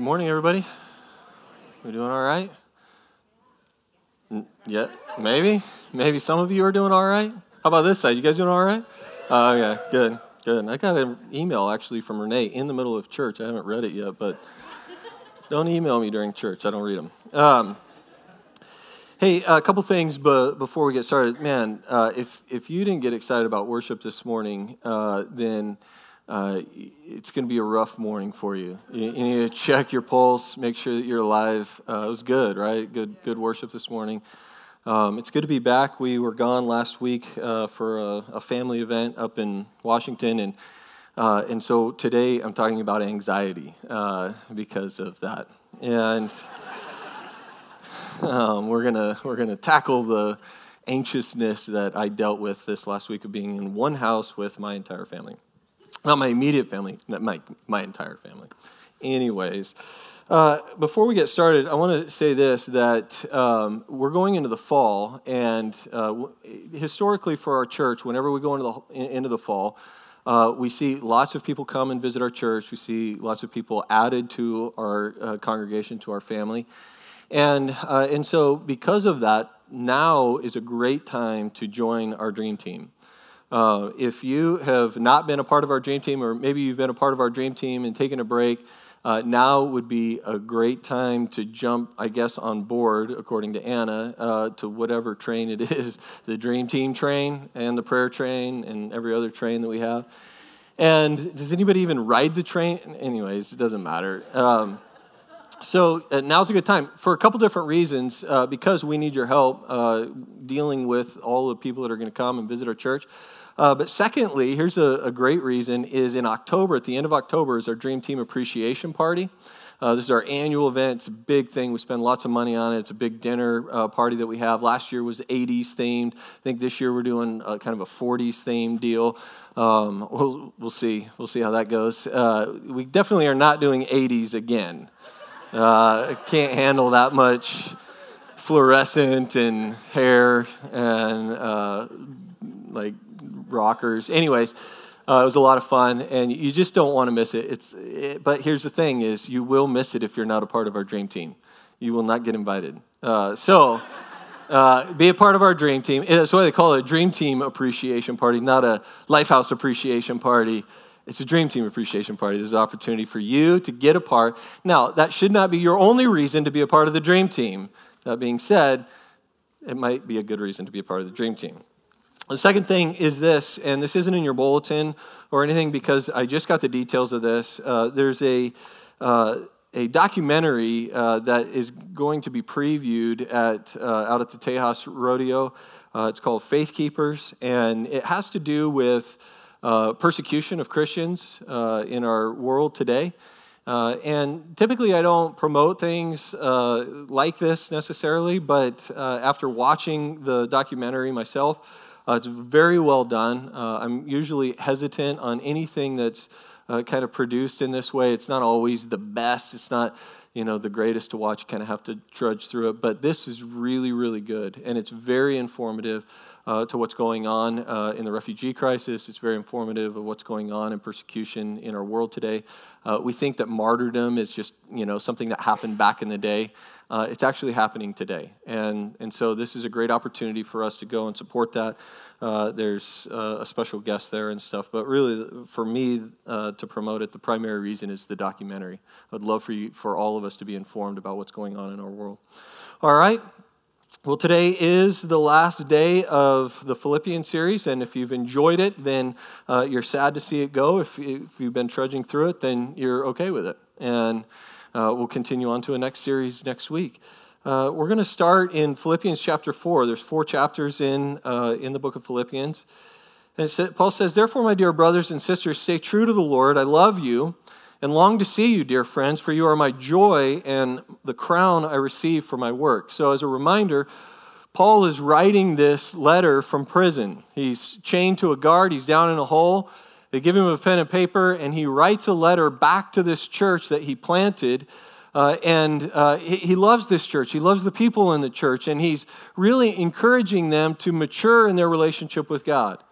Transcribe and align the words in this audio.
Good 0.00 0.06
morning, 0.06 0.28
everybody. 0.28 0.64
We 1.84 1.92
doing 1.92 2.10
all 2.10 2.22
right? 2.22 2.50
Yeah, 4.64 4.86
maybe. 5.18 5.62
Maybe 5.92 6.18
some 6.18 6.38
of 6.38 6.50
you 6.50 6.64
are 6.64 6.72
doing 6.72 6.90
all 6.90 7.04
right. 7.04 7.30
How 7.30 7.68
about 7.68 7.82
this 7.82 7.98
side? 7.98 8.16
You 8.16 8.22
guys 8.22 8.38
doing 8.38 8.48
all 8.48 8.64
right? 8.64 8.82
Oh, 9.28 9.54
yeah, 9.54 9.76
good, 9.92 10.18
good. 10.42 10.70
I 10.70 10.78
got 10.78 10.96
an 10.96 11.18
email 11.34 11.68
actually 11.68 12.00
from 12.00 12.18
Renee 12.18 12.46
in 12.46 12.66
the 12.66 12.72
middle 12.72 12.96
of 12.96 13.10
church. 13.10 13.42
I 13.42 13.46
haven't 13.48 13.66
read 13.66 13.84
it 13.84 13.92
yet, 13.92 14.18
but 14.18 14.42
don't 15.50 15.68
email 15.68 16.00
me 16.00 16.08
during 16.08 16.32
church. 16.32 16.64
I 16.64 16.70
don't 16.70 16.82
read 16.82 16.96
them. 16.96 17.10
Um, 17.34 17.76
hey, 19.18 19.42
a 19.46 19.60
couple 19.60 19.82
things 19.82 20.16
but 20.16 20.54
before 20.54 20.86
we 20.86 20.94
get 20.94 21.04
started. 21.04 21.42
Man, 21.42 21.82
uh, 21.88 22.10
if, 22.16 22.42
if 22.48 22.70
you 22.70 22.86
didn't 22.86 23.02
get 23.02 23.12
excited 23.12 23.44
about 23.44 23.66
worship 23.66 24.00
this 24.00 24.24
morning, 24.24 24.78
uh, 24.82 25.24
then 25.28 25.76
uh, 26.30 26.62
it's 27.08 27.32
going 27.32 27.44
to 27.44 27.48
be 27.48 27.58
a 27.58 27.62
rough 27.62 27.98
morning 27.98 28.30
for 28.30 28.54
you. 28.54 28.78
you. 28.92 29.10
need 29.10 29.50
to 29.50 29.56
check 29.56 29.90
your 29.90 30.00
pulse, 30.00 30.56
make 30.56 30.76
sure 30.76 30.94
that 30.94 31.04
you're 31.04 31.18
alive. 31.18 31.80
Uh, 31.88 32.04
it 32.06 32.08
was 32.08 32.22
good, 32.22 32.56
right? 32.56 32.90
Good, 32.90 33.16
good 33.24 33.36
worship 33.36 33.72
this 33.72 33.90
morning. 33.90 34.22
Um, 34.86 35.18
it's 35.18 35.32
good 35.32 35.42
to 35.42 35.48
be 35.48 35.58
back. 35.58 35.98
We 35.98 36.20
were 36.20 36.32
gone 36.32 36.66
last 36.66 37.00
week 37.00 37.26
uh, 37.36 37.66
for 37.66 37.98
a, 37.98 38.24
a, 38.34 38.40
family 38.40 38.80
event 38.80 39.18
up 39.18 39.40
in 39.40 39.66
Washington, 39.82 40.38
and 40.38 40.54
uh, 41.16 41.42
and 41.50 41.62
so 41.62 41.90
today 41.90 42.40
I'm 42.40 42.54
talking 42.54 42.80
about 42.80 43.02
anxiety 43.02 43.74
uh, 43.90 44.32
because 44.54 45.00
of 45.00 45.20
that, 45.20 45.48
and 45.82 46.32
um, 48.22 48.68
we're 48.68 48.84
gonna 48.84 49.18
we're 49.22 49.36
gonna 49.36 49.56
tackle 49.56 50.04
the 50.04 50.38
anxiousness 50.86 51.66
that 51.66 51.94
I 51.94 52.08
dealt 52.08 52.40
with 52.40 52.64
this 52.64 52.86
last 52.86 53.08
week 53.08 53.24
of 53.24 53.32
being 53.32 53.56
in 53.56 53.74
one 53.74 53.96
house 53.96 54.36
with 54.36 54.58
my 54.58 54.74
entire 54.74 55.04
family 55.04 55.36
not 56.04 56.18
my 56.18 56.28
immediate 56.28 56.66
family, 56.66 56.98
my, 57.08 57.40
my 57.66 57.82
entire 57.82 58.16
family. 58.16 58.48
Anyways, 59.02 59.74
uh, 60.28 60.58
before 60.78 61.06
we 61.06 61.14
get 61.14 61.28
started, 61.28 61.66
I 61.66 61.74
want 61.74 62.04
to 62.04 62.10
say 62.10 62.34
this 62.34 62.66
that 62.66 63.24
um, 63.32 63.84
we're 63.88 64.10
going 64.10 64.34
into 64.34 64.48
the 64.48 64.56
fall, 64.56 65.22
and 65.26 65.76
uh, 65.92 66.26
historically 66.72 67.36
for 67.36 67.56
our 67.56 67.66
church, 67.66 68.04
whenever 68.04 68.30
we 68.30 68.40
go 68.40 68.54
into 68.54 68.84
the, 68.90 69.14
into 69.16 69.28
the 69.28 69.38
fall, 69.38 69.78
uh, 70.26 70.54
we 70.56 70.68
see 70.68 70.96
lots 70.96 71.34
of 71.34 71.42
people 71.42 71.64
come 71.64 71.90
and 71.90 72.00
visit 72.00 72.22
our 72.22 72.30
church. 72.30 72.70
We 72.70 72.76
see 72.76 73.14
lots 73.14 73.42
of 73.42 73.50
people 73.50 73.84
added 73.90 74.30
to 74.30 74.74
our 74.78 75.14
uh, 75.20 75.36
congregation, 75.38 75.98
to 76.00 76.12
our 76.12 76.20
family. 76.20 76.66
And, 77.30 77.76
uh, 77.82 78.08
and 78.10 78.24
so, 78.26 78.56
because 78.56 79.06
of 79.06 79.20
that, 79.20 79.50
now 79.70 80.36
is 80.38 80.56
a 80.56 80.60
great 80.60 81.06
time 81.06 81.50
to 81.50 81.66
join 81.66 82.12
our 82.14 82.32
dream 82.32 82.56
team. 82.56 82.92
Uh, 83.50 83.90
if 83.98 84.22
you 84.22 84.58
have 84.58 84.98
not 84.98 85.26
been 85.26 85.40
a 85.40 85.44
part 85.44 85.64
of 85.64 85.70
our 85.70 85.80
dream 85.80 86.00
team, 86.00 86.22
or 86.22 86.34
maybe 86.34 86.60
you've 86.60 86.76
been 86.76 86.90
a 86.90 86.94
part 86.94 87.12
of 87.12 87.20
our 87.20 87.30
dream 87.30 87.54
team 87.54 87.84
and 87.84 87.96
taken 87.96 88.20
a 88.20 88.24
break, 88.24 88.64
uh, 89.04 89.22
now 89.24 89.64
would 89.64 89.88
be 89.88 90.20
a 90.26 90.38
great 90.38 90.84
time 90.84 91.26
to 91.26 91.44
jump, 91.44 91.90
I 91.98 92.08
guess, 92.08 92.36
on 92.36 92.64
board, 92.64 93.10
according 93.10 93.54
to 93.54 93.66
Anna, 93.66 94.14
uh, 94.18 94.50
to 94.50 94.68
whatever 94.68 95.14
train 95.14 95.48
it 95.48 95.60
is 95.72 95.96
the 96.26 96.36
dream 96.36 96.68
team 96.68 96.92
train 96.92 97.48
and 97.54 97.76
the 97.76 97.82
prayer 97.82 98.08
train 98.08 98.62
and 98.64 98.92
every 98.92 99.14
other 99.14 99.30
train 99.30 99.62
that 99.62 99.68
we 99.68 99.80
have. 99.80 100.06
And 100.78 101.34
does 101.34 101.52
anybody 101.52 101.80
even 101.80 102.06
ride 102.06 102.34
the 102.34 102.42
train? 102.42 102.78
Anyways, 103.00 103.52
it 103.52 103.58
doesn't 103.58 103.82
matter. 103.82 104.24
Um, 104.32 104.78
so 105.62 106.06
uh, 106.10 106.20
now's 106.20 106.48
a 106.48 106.54
good 106.54 106.64
time 106.64 106.88
for 106.96 107.12
a 107.12 107.18
couple 107.18 107.38
different 107.38 107.68
reasons 107.68 108.24
uh, 108.26 108.46
because 108.46 108.82
we 108.82 108.96
need 108.96 109.14
your 109.14 109.26
help 109.26 109.64
uh, 109.68 110.06
dealing 110.46 110.86
with 110.86 111.18
all 111.22 111.48
the 111.48 111.56
people 111.56 111.82
that 111.82 111.90
are 111.90 111.96
going 111.96 112.06
to 112.06 112.12
come 112.12 112.38
and 112.38 112.48
visit 112.48 112.66
our 112.66 112.74
church 112.74 113.06
uh, 113.58 113.74
but 113.74 113.90
secondly, 113.90 114.56
here's 114.56 114.78
a, 114.78 115.00
a, 115.02 115.10
great 115.10 115.42
reason: 115.42 115.84
is 115.84 116.14
in 116.14 116.26
October, 116.26 116.76
at 116.76 116.84
the 116.84 116.96
end 116.96 117.06
of 117.06 117.12
October, 117.12 117.58
is 117.58 117.68
our 117.68 117.74
Dream 117.74 118.00
Team 118.00 118.18
Appreciation 118.18 118.92
Party. 118.92 119.28
Uh, 119.82 119.94
this 119.94 120.04
is 120.04 120.10
our 120.10 120.24
annual 120.28 120.68
event. 120.68 120.96
It's 120.96 121.08
a 121.08 121.10
big 121.10 121.48
thing. 121.48 121.72
We 121.72 121.78
spend 121.78 122.02
lots 122.02 122.26
of 122.26 122.30
money 122.30 122.54
on 122.54 122.74
it. 122.74 122.80
It's 122.80 122.90
a 122.90 122.94
big 122.94 123.20
dinner 123.20 123.64
uh, 123.70 123.88
party 123.88 124.16
that 124.16 124.26
we 124.26 124.36
have. 124.36 124.62
Last 124.62 124.92
year 124.92 125.02
was 125.02 125.20
80s 125.22 125.74
themed. 125.74 126.14
I 126.14 126.42
think 126.42 126.60
this 126.60 126.82
year 126.82 126.92
we're 126.92 127.02
doing 127.02 127.40
a, 127.46 127.58
kind 127.58 127.72
of 127.72 127.80
a 127.80 127.86
40s 127.86 128.44
themed 128.44 128.80
deal. 128.80 129.16
Um, 129.56 130.06
we'll, 130.10 130.52
we'll 130.58 130.70
see. 130.70 131.08
We'll 131.16 131.28
see 131.28 131.40
how 131.40 131.52
that 131.52 131.70
goes. 131.70 132.06
Uh, 132.06 132.58
we 132.66 132.84
definitely 132.84 133.26
are 133.26 133.34
not 133.34 133.60
doing 133.60 133.86
80s 133.86 134.34
again. 134.34 134.90
Uh, 135.52 136.14
can't 136.26 136.52
handle 136.52 136.90
that 136.90 137.14
much 137.14 137.74
fluorescent 138.36 139.34
and 139.34 139.74
hair 139.92 140.46
and 140.72 141.32
uh, 141.32 141.88
like 142.68 142.94
rockers. 143.52 144.10
Anyways, 144.10 144.54
uh, 145.08 145.20
it 145.22 145.24
was 145.24 145.36
a 145.36 145.40
lot 145.40 145.58
of 145.58 145.64
fun, 145.64 146.02
and 146.02 146.34
you 146.34 146.52
just 146.52 146.74
don't 146.74 146.94
want 146.94 147.08
to 147.08 147.12
miss 147.12 147.34
it. 147.34 147.46
It's, 147.46 147.72
it, 147.74 148.24
but 148.24 148.42
here's 148.42 148.62
the 148.62 148.70
thing: 148.70 149.02
is 149.02 149.28
you 149.28 149.42
will 149.42 149.66
miss 149.66 149.94
it 149.94 150.02
if 150.02 150.16
you're 150.16 150.26
not 150.26 150.42
a 150.42 150.46
part 150.46 150.68
of 150.68 150.76
our 150.76 150.84
dream 150.84 151.08
team. 151.08 151.36
You 151.78 151.92
will 151.92 152.02
not 152.02 152.24
get 152.24 152.34
invited. 152.34 152.80
Uh, 153.02 153.34
so. 153.36 153.80
Uh, 154.50 154.92
be 154.94 155.08
a 155.08 155.14
part 155.14 155.36
of 155.36 155.42
our 155.42 155.54
dream 155.54 155.80
team. 155.80 156.04
That's 156.04 156.32
why 156.32 156.42
they 156.42 156.50
call 156.50 156.74
it 156.74 156.80
a 156.80 156.82
dream 156.82 157.12
team 157.12 157.40
appreciation 157.40 158.16
party, 158.16 158.40
not 158.40 158.64
a 158.64 158.82
lifehouse 159.06 159.52
appreciation 159.52 160.18
party. 160.18 160.64
It's 161.06 161.20
a 161.20 161.24
dream 161.24 161.48
team 161.48 161.64
appreciation 161.66 162.16
party. 162.16 162.38
There's 162.38 162.52
an 162.52 162.58
opportunity 162.58 163.04
for 163.04 163.20
you 163.20 163.60
to 163.60 163.72
get 163.72 163.96
a 163.96 164.00
part. 164.00 164.38
Now, 164.64 164.88
that 164.88 165.12
should 165.12 165.32
not 165.32 165.50
be 165.50 165.58
your 165.58 165.78
only 165.78 166.06
reason 166.06 166.44
to 166.44 166.50
be 166.50 166.60
a 166.60 166.66
part 166.66 166.88
of 166.88 166.94
the 166.94 167.00
dream 167.00 167.28
team. 167.28 167.70
That 168.04 168.18
being 168.18 168.38
said, 168.38 168.86
it 169.66 169.76
might 169.76 170.06
be 170.06 170.18
a 170.18 170.22
good 170.22 170.40
reason 170.40 170.66
to 170.66 170.72
be 170.72 170.78
a 170.78 170.84
part 170.84 171.00
of 171.00 171.06
the 171.06 171.12
dream 171.12 171.34
team. 171.34 171.64
The 172.30 172.36
second 172.36 172.68
thing 172.68 172.94
is 172.94 173.18
this, 173.18 173.58
and 173.58 173.82
this 173.82 173.96
isn't 173.96 174.14
in 174.14 174.22
your 174.22 174.34
bulletin 174.34 174.94
or 175.32 175.42
anything 175.42 175.72
because 175.72 176.08
I 176.08 176.26
just 176.26 176.46
got 176.46 176.60
the 176.60 176.68
details 176.68 177.12
of 177.12 177.22
this. 177.22 177.60
Uh, 177.64 177.88
there's 177.88 178.22
a, 178.22 178.52
uh, 179.00 179.38
a 179.74 179.88
documentary 179.88 180.92
uh, 180.92 181.18
that 181.18 181.48
is 181.48 181.72
going 181.72 182.20
to 182.20 182.30
be 182.30 182.40
previewed 182.40 183.22
at, 183.34 183.76
uh, 183.76 183.84
out 183.84 184.20
at 184.20 184.30
the 184.30 184.38
Tejas 184.38 184.86
Rodeo. 184.88 185.54
Uh, 185.92 186.06
it's 186.08 186.20
called 186.20 186.44
Faith 186.44 186.72
Keepers, 186.72 187.34
and 187.42 187.88
it 187.88 188.04
has 188.04 188.30
to 188.30 188.38
do 188.38 188.70
with 188.70 189.18
uh, 189.64 189.94
persecution 189.94 190.60
of 190.60 190.68
Christians 190.68 191.42
in 191.48 192.04
our 192.04 192.32
world 192.32 192.76
today. 192.76 193.12
and 193.66 194.56
typically, 194.56 194.94
I 194.94 195.02
don't 195.02 195.36
promote 195.36 195.80
things 195.80 196.32
like 196.32 197.38
this 197.38 197.72
necessarily, 197.72 198.38
but 198.38 198.88
after 198.96 199.48
watching 199.48 200.22
the 200.22 200.46
documentary 200.46 201.10
myself, 201.10 201.88
uh, 202.10 202.16
it's 202.16 202.26
very 202.26 202.80
well 202.80 203.04
done. 203.04 203.50
Uh, 203.54 203.78
I'm 203.82 204.08
usually 204.08 204.56
hesitant 204.58 205.20
on 205.20 205.40
anything 205.42 205.94
that's 205.94 206.28
uh, 206.68 206.82
kind 206.82 207.04
of 207.04 207.12
produced 207.12 207.62
in 207.62 207.70
this 207.70 207.94
way. 207.94 208.12
It's 208.12 208.28
not 208.28 208.42
always 208.42 208.88
the 208.88 208.98
best. 208.98 209.54
It's 209.54 209.70
not, 209.70 209.96
you 210.34 210.44
know, 210.44 210.58
the 210.58 210.70
greatest 210.70 211.10
to 211.10 211.16
watch. 211.16 211.46
Kind 211.46 211.62
of 211.62 211.68
have 211.68 211.82
to 211.84 211.98
trudge 212.10 212.48
through 212.48 212.70
it. 212.70 212.80
But 212.80 213.02
this 213.02 213.26
is 213.26 213.42
really, 213.42 213.92
really 213.92 214.20
good, 214.20 214.60
and 214.64 214.78
it's 214.78 214.90
very 214.90 215.36
informative 215.36 216.04
uh, 216.46 216.66
to 216.66 216.78
what's 216.78 216.94
going 216.94 217.26
on 217.26 217.60
uh, 217.60 217.94
in 217.96 218.04
the 218.04 218.12
refugee 218.12 218.52
crisis. 218.52 219.08
It's 219.08 219.18
very 219.18 219.36
informative 219.36 219.96
of 219.96 220.04
what's 220.04 220.22
going 220.22 220.52
on 220.52 220.72
in 220.72 220.80
persecution 220.80 221.58
in 221.58 221.74
our 221.74 221.84
world 221.84 222.12
today. 222.12 222.44
Uh, 222.84 223.00
we 223.02 223.12
think 223.12 223.36
that 223.38 223.48
martyrdom 223.48 224.18
is 224.18 224.32
just, 224.32 224.54
you 224.72 224.86
know, 224.86 224.98
something 224.98 225.28
that 225.28 225.40
happened 225.40 225.78
back 225.78 226.02
in 226.02 226.08
the 226.08 226.18
day 226.18 226.52
uh, 226.90 227.06
it's 227.08 227.22
actually 227.22 227.52
happening 227.52 227.94
today. 227.94 228.32
And, 228.46 228.96
and 228.98 229.14
so 229.14 229.36
this 229.36 229.54
is 229.54 229.64
a 229.64 229.68
great 229.68 229.92
opportunity 229.92 230.42
for 230.42 230.64
us 230.64 230.76
to 230.78 230.86
go 230.86 231.06
and 231.06 231.16
support 231.16 231.52
that. 231.52 231.76
Uh, 232.20 232.50
there's 232.50 233.06
uh, 233.12 233.38
a 233.40 233.46
special 233.46 233.78
guest 233.78 234.10
there 234.10 234.28
and 234.30 234.42
stuff, 234.42 234.68
but 234.72 234.86
really, 234.86 235.46
for 235.46 235.64
me 235.64 236.02
to 236.26 236.66
promote 236.68 237.00
it, 237.00 237.12
the 237.12 237.18
primary 237.18 237.60
reason 237.60 237.90
is 237.90 238.06
the 238.06 238.16
documentary. 238.16 238.80
I'd 239.12 239.22
love 239.22 239.44
for 239.44 239.52
you, 239.52 239.70
for 239.70 239.96
all 239.96 240.16
us 240.24 240.36
to 240.38 240.44
be 240.44 240.54
informed 240.54 240.98
about 240.98 241.16
what's 241.16 241.32
going 241.32 241.56
on 241.56 241.72
in 241.72 241.80
our 241.80 241.90
world. 241.90 242.18
All 242.82 242.94
right. 242.94 243.20
Well, 244.04 244.16
today 244.16 244.56
is 244.58 245.02
the 245.02 245.18
last 245.18 245.68
day 245.68 246.04
of 246.04 246.64
the 246.66 246.74
Philippian 246.74 247.24
series, 247.24 247.66
and 247.66 247.82
if 247.82 247.94
you've 247.94 248.12
enjoyed 248.12 248.60
it, 248.60 248.82
then 248.82 249.16
uh, 249.48 249.66
you're 249.68 249.82
sad 249.82 250.14
to 250.14 250.20
see 250.20 250.42
it 250.42 250.52
go. 250.52 250.78
If, 250.78 250.98
if 250.98 251.38
you've 251.38 251.52
been 251.52 251.68
trudging 251.68 252.04
through 252.04 252.30
it, 252.30 252.40
then 252.40 252.72
you're 252.76 253.04
okay 253.08 253.30
with 253.30 253.46
it. 253.46 253.58
And 253.78 254.24
uh, 254.74 254.94
we'll 254.96 255.08
continue 255.08 255.50
on 255.50 255.60
to 255.62 255.74
a 255.74 255.78
next 255.78 255.98
series 256.00 256.46
next 256.46 256.70
week. 256.70 257.02
Uh, 257.44 257.70
we're 257.74 257.88
going 257.88 257.98
to 257.98 258.04
start 258.04 258.54
in 258.54 258.74
Philippians 258.74 259.20
chapter 259.20 259.52
4. 259.52 259.86
There's 259.86 260.00
four 260.00 260.24
chapters 260.24 260.80
in, 260.80 261.18
uh, 261.24 261.56
in 261.60 261.72
the 261.72 261.78
book 261.78 261.96
of 261.96 262.06
Philippians. 262.06 262.64
And 263.36 263.74
Paul 263.74 263.90
says, 263.90 264.14
Therefore, 264.14 264.42
my 264.42 264.54
dear 264.54 264.72
brothers 264.72 265.10
and 265.10 265.20
sisters, 265.20 265.58
stay 265.58 265.78
true 265.78 266.06
to 266.06 266.12
the 266.12 266.22
Lord. 266.22 266.58
I 266.58 266.62
love 266.62 266.98
you 266.98 267.36
and 267.82 267.94
long 267.94 268.18
to 268.18 268.24
see 268.24 268.54
you, 268.54 268.64
dear 268.64 268.84
friends, 268.84 269.20
for 269.20 269.32
you 269.32 269.46
are 269.46 269.56
my 269.56 269.70
joy 269.70 270.42
and 270.44 270.82
the 271.04 271.14
crown 271.14 271.64
I 271.64 271.76
receive 271.76 272.24
for 272.24 272.36
my 272.36 272.52
work. 272.52 272.90
So, 272.90 273.12
as 273.12 273.22
a 273.22 273.26
reminder, 273.26 273.86
Paul 274.52 274.84
is 274.84 275.00
writing 275.00 275.56
this 275.56 275.94
letter 275.94 276.42
from 276.42 276.64
prison. 276.64 277.22
He's 277.34 277.78
chained 277.82 278.18
to 278.18 278.32
a 278.32 278.36
guard, 278.36 278.72
he's 278.72 278.86
down 278.86 279.10
in 279.10 279.18
a 279.18 279.24
hole. 279.24 279.70
They 280.10 280.20
give 280.20 280.36
him 280.36 280.44
a 280.44 280.58
pen 280.58 280.80
and 280.80 280.90
paper, 280.90 281.32
and 281.32 281.54
he 281.54 281.66
writes 281.66 282.08
a 282.08 282.12
letter 282.12 282.50
back 282.50 282.92
to 282.94 283.02
this 283.02 283.28
church 283.28 283.68
that 283.68 283.82
he 283.82 283.94
planted. 283.94 284.68
Uh, 285.14 285.36
and 285.44 285.90
uh, 285.94 286.16
he, 286.16 286.36
he, 286.36 286.54
loves 286.54 286.88
this 286.88 287.06
church. 287.06 287.32
He 287.32 287.40
loves 287.40 287.64
the 287.64 287.72
people 287.72 288.12
in 288.12 288.20
the 288.20 288.30
church, 288.30 288.68
and 288.68 288.80
he's 288.80 289.06
really 289.36 289.76
encouraging 289.80 290.50
them 290.50 290.74
to 290.76 290.92
mature 290.92 291.48
in 291.48 291.56
their 291.56 291.68
relationship 291.68 292.30
with 292.30 292.44
God. 292.44 292.82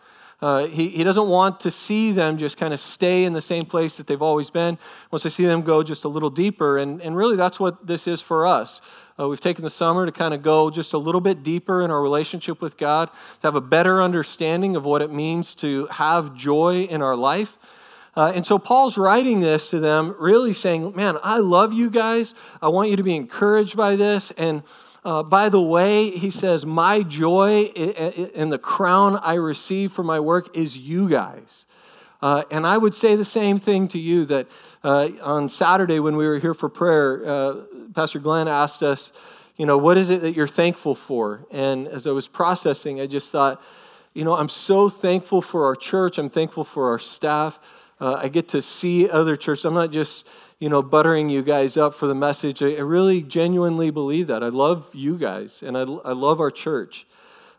Uh, 0.41 0.67
he, 0.67 0.91
he 0.91 1.03
doesn't 1.03 1.29
want 1.29 1.59
to 1.59 1.71
see 1.71 2.13
them 2.13 2.37
just 2.37 2.57
kind 2.57 2.73
of 2.73 2.79
stay 2.79 3.25
in 3.25 3.33
the 3.33 3.41
same 3.41 3.65
place 3.65 3.97
that 3.97 4.07
they've 4.07 4.23
always 4.23 4.51
been. 4.51 4.79
Wants 5.11 5.25
to 5.25 5.31
see 5.31 5.45
them 5.45 5.63
go 5.63 5.83
just 5.83 6.05
a 6.05 6.09
little 6.09 6.31
deeper. 6.31 6.79
And, 6.79 7.03
and 7.03 7.17
really, 7.17 7.37
that's 7.37 7.59
what 7.59 7.89
this 7.89 8.07
is 8.07 8.21
for 8.21 8.47
us. 8.47 8.81
Uh, 9.19 9.29
we've 9.29 9.41
taken 9.41 9.65
the 9.65 9.71
summer 9.71 10.07
to 10.07 10.13
kind 10.13 10.33
of 10.33 10.43
go 10.43 10.71
just 10.71 10.93
a 10.93 10.99
little 10.99 11.21
bit 11.21 11.43
deeper 11.43 11.83
in 11.83 11.91
our 11.91 12.01
relationship 12.01 12.61
with 12.61 12.77
God, 12.77 13.11
to 13.41 13.47
have 13.49 13.57
a 13.57 13.61
better 13.61 14.01
understanding 14.01 14.77
of 14.77 14.85
what 14.85 15.03
it 15.03 15.13
means 15.13 15.57
to 15.57 15.87
have 15.87 16.37
joy 16.37 16.85
in 16.85 17.03
our 17.03 17.17
life. 17.17 17.57
Uh, 18.15 18.33
and 18.35 18.47
so 18.47 18.59
Paul's 18.59 18.97
writing 18.97 19.41
this 19.41 19.71
to 19.71 19.81
them, 19.81 20.15
really 20.19 20.53
saying, 20.53 20.95
Man, 20.95 21.17
I 21.23 21.39
love 21.39 21.73
you 21.73 21.91
guys. 21.91 22.35
I 22.63 22.69
want 22.69 22.91
you 22.91 22.97
to 22.97 23.03
be 23.03 23.17
encouraged 23.17 23.77
by 23.77 23.97
this. 23.97 24.31
And 24.33 24.63
uh, 25.09 25.23
by 25.23 25.49
the 25.49 25.63
way, 25.63 26.11
he 26.11 26.29
says, 26.29 26.67
My 26.67 27.03
joy 27.03 27.65
and 28.35 28.53
the 28.53 28.59
crown 28.59 29.19
I 29.23 29.35
receive 29.35 29.91
for 29.91 30.03
my 30.03 30.21
work 30.21 30.55
is 30.55 30.77
you 30.77 31.09
guys. 31.09 31.65
Uh, 32.21 32.43
and 32.51 32.67
I 32.67 32.77
would 32.77 32.95
say 32.95 33.17
the 33.17 33.25
same 33.25 33.59
thing 33.59 33.89
to 33.89 33.99
you 33.99 34.27
that 34.27 34.51
uh, 34.85 35.09
on 35.23 35.49
Saturday 35.49 35.99
when 35.99 36.17
we 36.17 36.27
were 36.27 36.39
here 36.39 36.53
for 36.53 36.69
prayer, 36.69 37.27
uh, 37.27 37.55
Pastor 37.95 38.19
Glenn 38.19 38.49
asked 38.49 38.83
us, 38.83 39.13
you 39.57 39.65
know, 39.65 39.79
what 39.79 39.97
is 39.97 40.11
it 40.11 40.21
that 40.21 40.33
you're 40.33 40.47
thankful 40.47 40.95
for? 40.95 41.47
And 41.51 41.89
as 41.89 42.07
I 42.07 42.11
was 42.11 42.29
processing, 42.29 43.01
I 43.01 43.07
just 43.07 43.33
thought, 43.33 43.63
you 44.13 44.25
know, 44.25 44.35
I'm 44.35 44.51
so 44.51 44.91
thankful 44.91 45.41
for 45.41 45.65
our 45.65 45.75
church. 45.75 46.19
I'm 46.19 46.29
thankful 46.29 46.65
for 46.65 46.91
our 46.91 46.99
staff. 46.99 47.59
Uh, 47.99 48.21
I 48.23 48.29
get 48.29 48.49
to 48.49 48.61
see 48.61 49.09
other 49.09 49.37
churches. 49.37 49.65
I'm 49.65 49.73
not 49.73 49.91
just 49.91 50.29
you 50.59 50.69
know, 50.69 50.83
buttering 50.83 51.29
you 51.29 51.43
guys 51.43 51.77
up 51.77 51.95
for 51.95 52.07
the 52.09 52.15
message. 52.15 52.63
I, 52.63 52.79
really 52.81 53.23
genuinely 53.23 53.91
believe 53.91 54.27
that. 54.27 54.43
I 54.43 54.49
love 54.49 54.91
you 54.93 55.17
guys, 55.17 55.63
and 55.63 55.77
I, 55.77 55.83
I 55.83 56.13
love 56.13 56.41
our 56.41 56.51
church. 56.51 57.07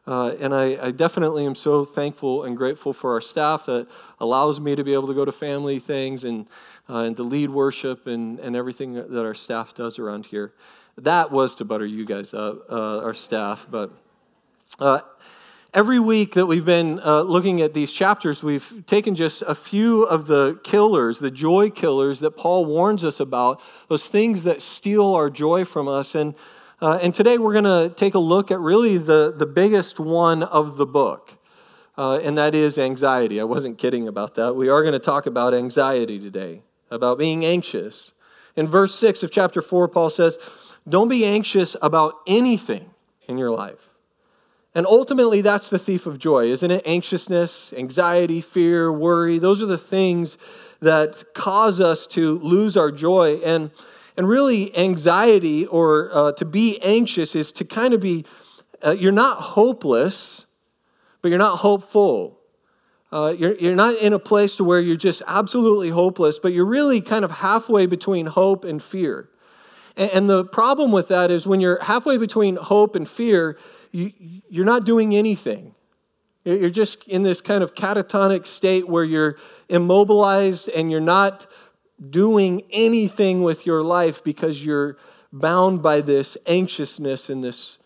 Uh, 0.06 0.36
and 0.40 0.56
I, 0.56 0.88
I, 0.88 0.92
definitely 0.92 1.46
am 1.46 1.54
so 1.56 1.86
thankful 1.86 2.44
and 2.44 2.58
grateful 2.58 2.94
for 2.94 3.14
our 3.14 3.22
staff 3.22 3.68
that 3.68 3.88
allows 4.20 4.60
me 4.60 4.76
to 4.76 4.84
be 4.84 4.94
able 4.94 5.08
to 5.08 5.14
go 5.14 5.24
to 5.24 5.32
family 5.32 5.78
things 5.78 6.24
and, 6.24 6.48
uh, 6.90 7.04
and 7.04 7.16
to 7.18 7.24
lead 7.24 7.52
worship 7.52 8.08
and, 8.08 8.40
and 8.40 8.56
everything 8.56 8.94
that 8.94 9.24
our 9.24 9.36
staff 9.36 9.76
does 9.76 10.00
around 10.00 10.26
here. 10.26 10.52
That 10.98 11.32
was 11.32 11.54
to 11.56 11.66
butter 11.66 11.86
you 11.86 12.06
guys 12.06 12.34
up, 12.34 12.70
uh, 12.72 13.04
our 13.04 13.14
staff. 13.14 13.68
But 13.70 13.92
uh, 14.80 15.02
Every 15.72 16.00
week 16.00 16.34
that 16.34 16.48
we've 16.48 16.66
been 16.66 17.00
uh, 17.06 17.22
looking 17.22 17.62
at 17.62 17.76
these 17.76 17.94
chapters, 17.94 18.42
we've 18.42 18.84
taken 18.88 19.14
just 19.14 19.44
a 19.44 19.54
few 19.54 20.02
of 20.02 20.26
the 20.26 20.60
killers, 20.64 21.20
the 21.20 21.30
joy 21.30 21.70
killers 21.70 22.22
that 22.22 22.32
Paul 22.32 22.66
warns 22.66 23.06
us 23.06 23.20
about, 23.20 23.62
those 23.88 24.08
things 24.08 24.46
that 24.46 24.64
steal 24.64 25.14
our 25.14 25.30
joy 25.30 25.66
from 25.66 25.88
us. 25.88 26.16
And, 26.16 26.34
uh, 26.82 26.98
and 27.04 27.14
today 27.14 27.38
we're 27.38 27.54
going 27.54 27.66
to 27.66 27.94
take 27.96 28.16
a 28.16 28.20
look 28.20 28.50
at 28.50 28.60
really 28.60 28.98
the, 28.98 29.32
the 29.38 29.46
biggest 29.46 30.00
one 30.00 30.42
of 30.42 30.78
the 30.78 30.88
book, 30.88 31.38
uh, 32.00 32.18
and 32.24 32.36
that 32.36 32.56
is 32.56 32.80
anxiety. 32.80 33.40
I 33.40 33.44
wasn't 33.44 33.78
kidding 33.78 34.08
about 34.08 34.34
that. 34.36 34.56
We 34.56 34.70
are 34.70 34.82
going 34.82 34.94
to 34.94 35.00
talk 35.00 35.28
about 35.28 35.54
anxiety 35.54 36.18
today, 36.18 36.64
about 36.90 37.20
being 37.20 37.46
anxious. 37.46 38.14
In 38.56 38.66
verse 38.66 38.96
6 38.96 39.22
of 39.22 39.30
chapter 39.30 39.62
4, 39.62 39.88
Paul 39.90 40.10
says, 40.10 40.40
Don't 40.88 41.10
be 41.10 41.26
anxious 41.26 41.76
about 41.80 42.16
anything 42.26 42.90
in 43.28 43.38
your 43.38 43.52
life. 43.52 43.89
And 44.76 44.86
ultimately, 44.86 45.42
that's 45.42 45.70
the 45.70 45.80
thief 45.80 46.06
of 46.06 46.20
joy, 46.20 46.46
isn't 46.46 46.70
it? 46.70 46.84
Anxiousness, 46.86 47.74
anxiety, 47.74 48.40
fear, 48.40 48.94
worry. 48.94 49.40
Those 49.40 49.64
are 49.64 49.66
the 49.66 49.80
things 49.80 50.38
that 50.80 51.24
cause 51.34 51.82
us 51.82 52.06
to 52.08 52.38
lose 52.40 52.78
our 52.78 52.92
joy. 52.92 53.38
And, 53.38 53.72
and 54.16 54.28
really, 54.28 54.76
anxiety 54.78 55.66
or 55.66 56.10
uh, 56.14 56.32
to 56.34 56.46
be 56.46 56.80
anxious 56.84 57.36
is 57.36 57.52
to 57.54 57.66
kind 57.66 57.96
of 57.96 58.00
be, 58.00 58.26
uh, 58.86 58.92
you're 58.92 59.12
not 59.12 59.38
hopeless, 59.38 60.46
but 61.22 61.30
you're 61.30 61.40
not 61.40 61.58
hopeful. 61.58 62.40
Uh, 63.12 63.34
you're, 63.36 63.56
you're 63.56 63.76
not 63.76 63.96
in 63.96 64.14
a 64.14 64.20
place 64.20 64.56
to 64.58 64.64
where 64.64 64.80
you're 64.80 64.96
just 64.96 65.24
absolutely 65.28 65.90
hopeless, 65.90 66.38
but 66.38 66.54
you're 66.54 66.64
really 66.64 67.02
kind 67.02 67.26
of 67.26 67.32
halfway 67.32 67.88
between 67.88 68.28
hope 68.28 68.64
and 68.64 68.84
fear. 68.84 69.30
And, 70.00 70.30
the 70.30 70.46
problem 70.46 70.94
with 70.94 71.10
that 71.10 71.30
is 71.30 71.46
when 71.46 71.60
you're 71.60 71.84
halfway 71.84 72.16
between 72.16 72.56
hope 72.56 72.96
and 72.96 73.08
fear, 73.08 73.58
you, 73.92 74.12
you're 74.50 74.66
not 74.66 74.86
doing 74.86 75.14
anything. 75.14 75.76
You're 76.46 76.70
just 76.70 77.06
in 77.10 77.24
this 77.24 77.42
kind 77.42 77.62
of 77.62 77.76
catatonic 77.76 78.48
state 78.48 78.88
where 78.88 79.04
you're 79.04 79.36
immobilized 79.68 80.70
and 80.70 80.90
you're 80.90 81.02
not 81.02 81.48
doing 82.10 82.62
anything 82.72 83.44
with 83.44 83.66
your 83.66 83.84
life 83.84 84.24
because 84.24 84.66
you're 84.66 84.98
bound 85.34 85.84
by 85.84 86.00
this 86.00 86.38
anxiousness 86.48 87.30
and 87.30 87.44
this, 87.44 87.78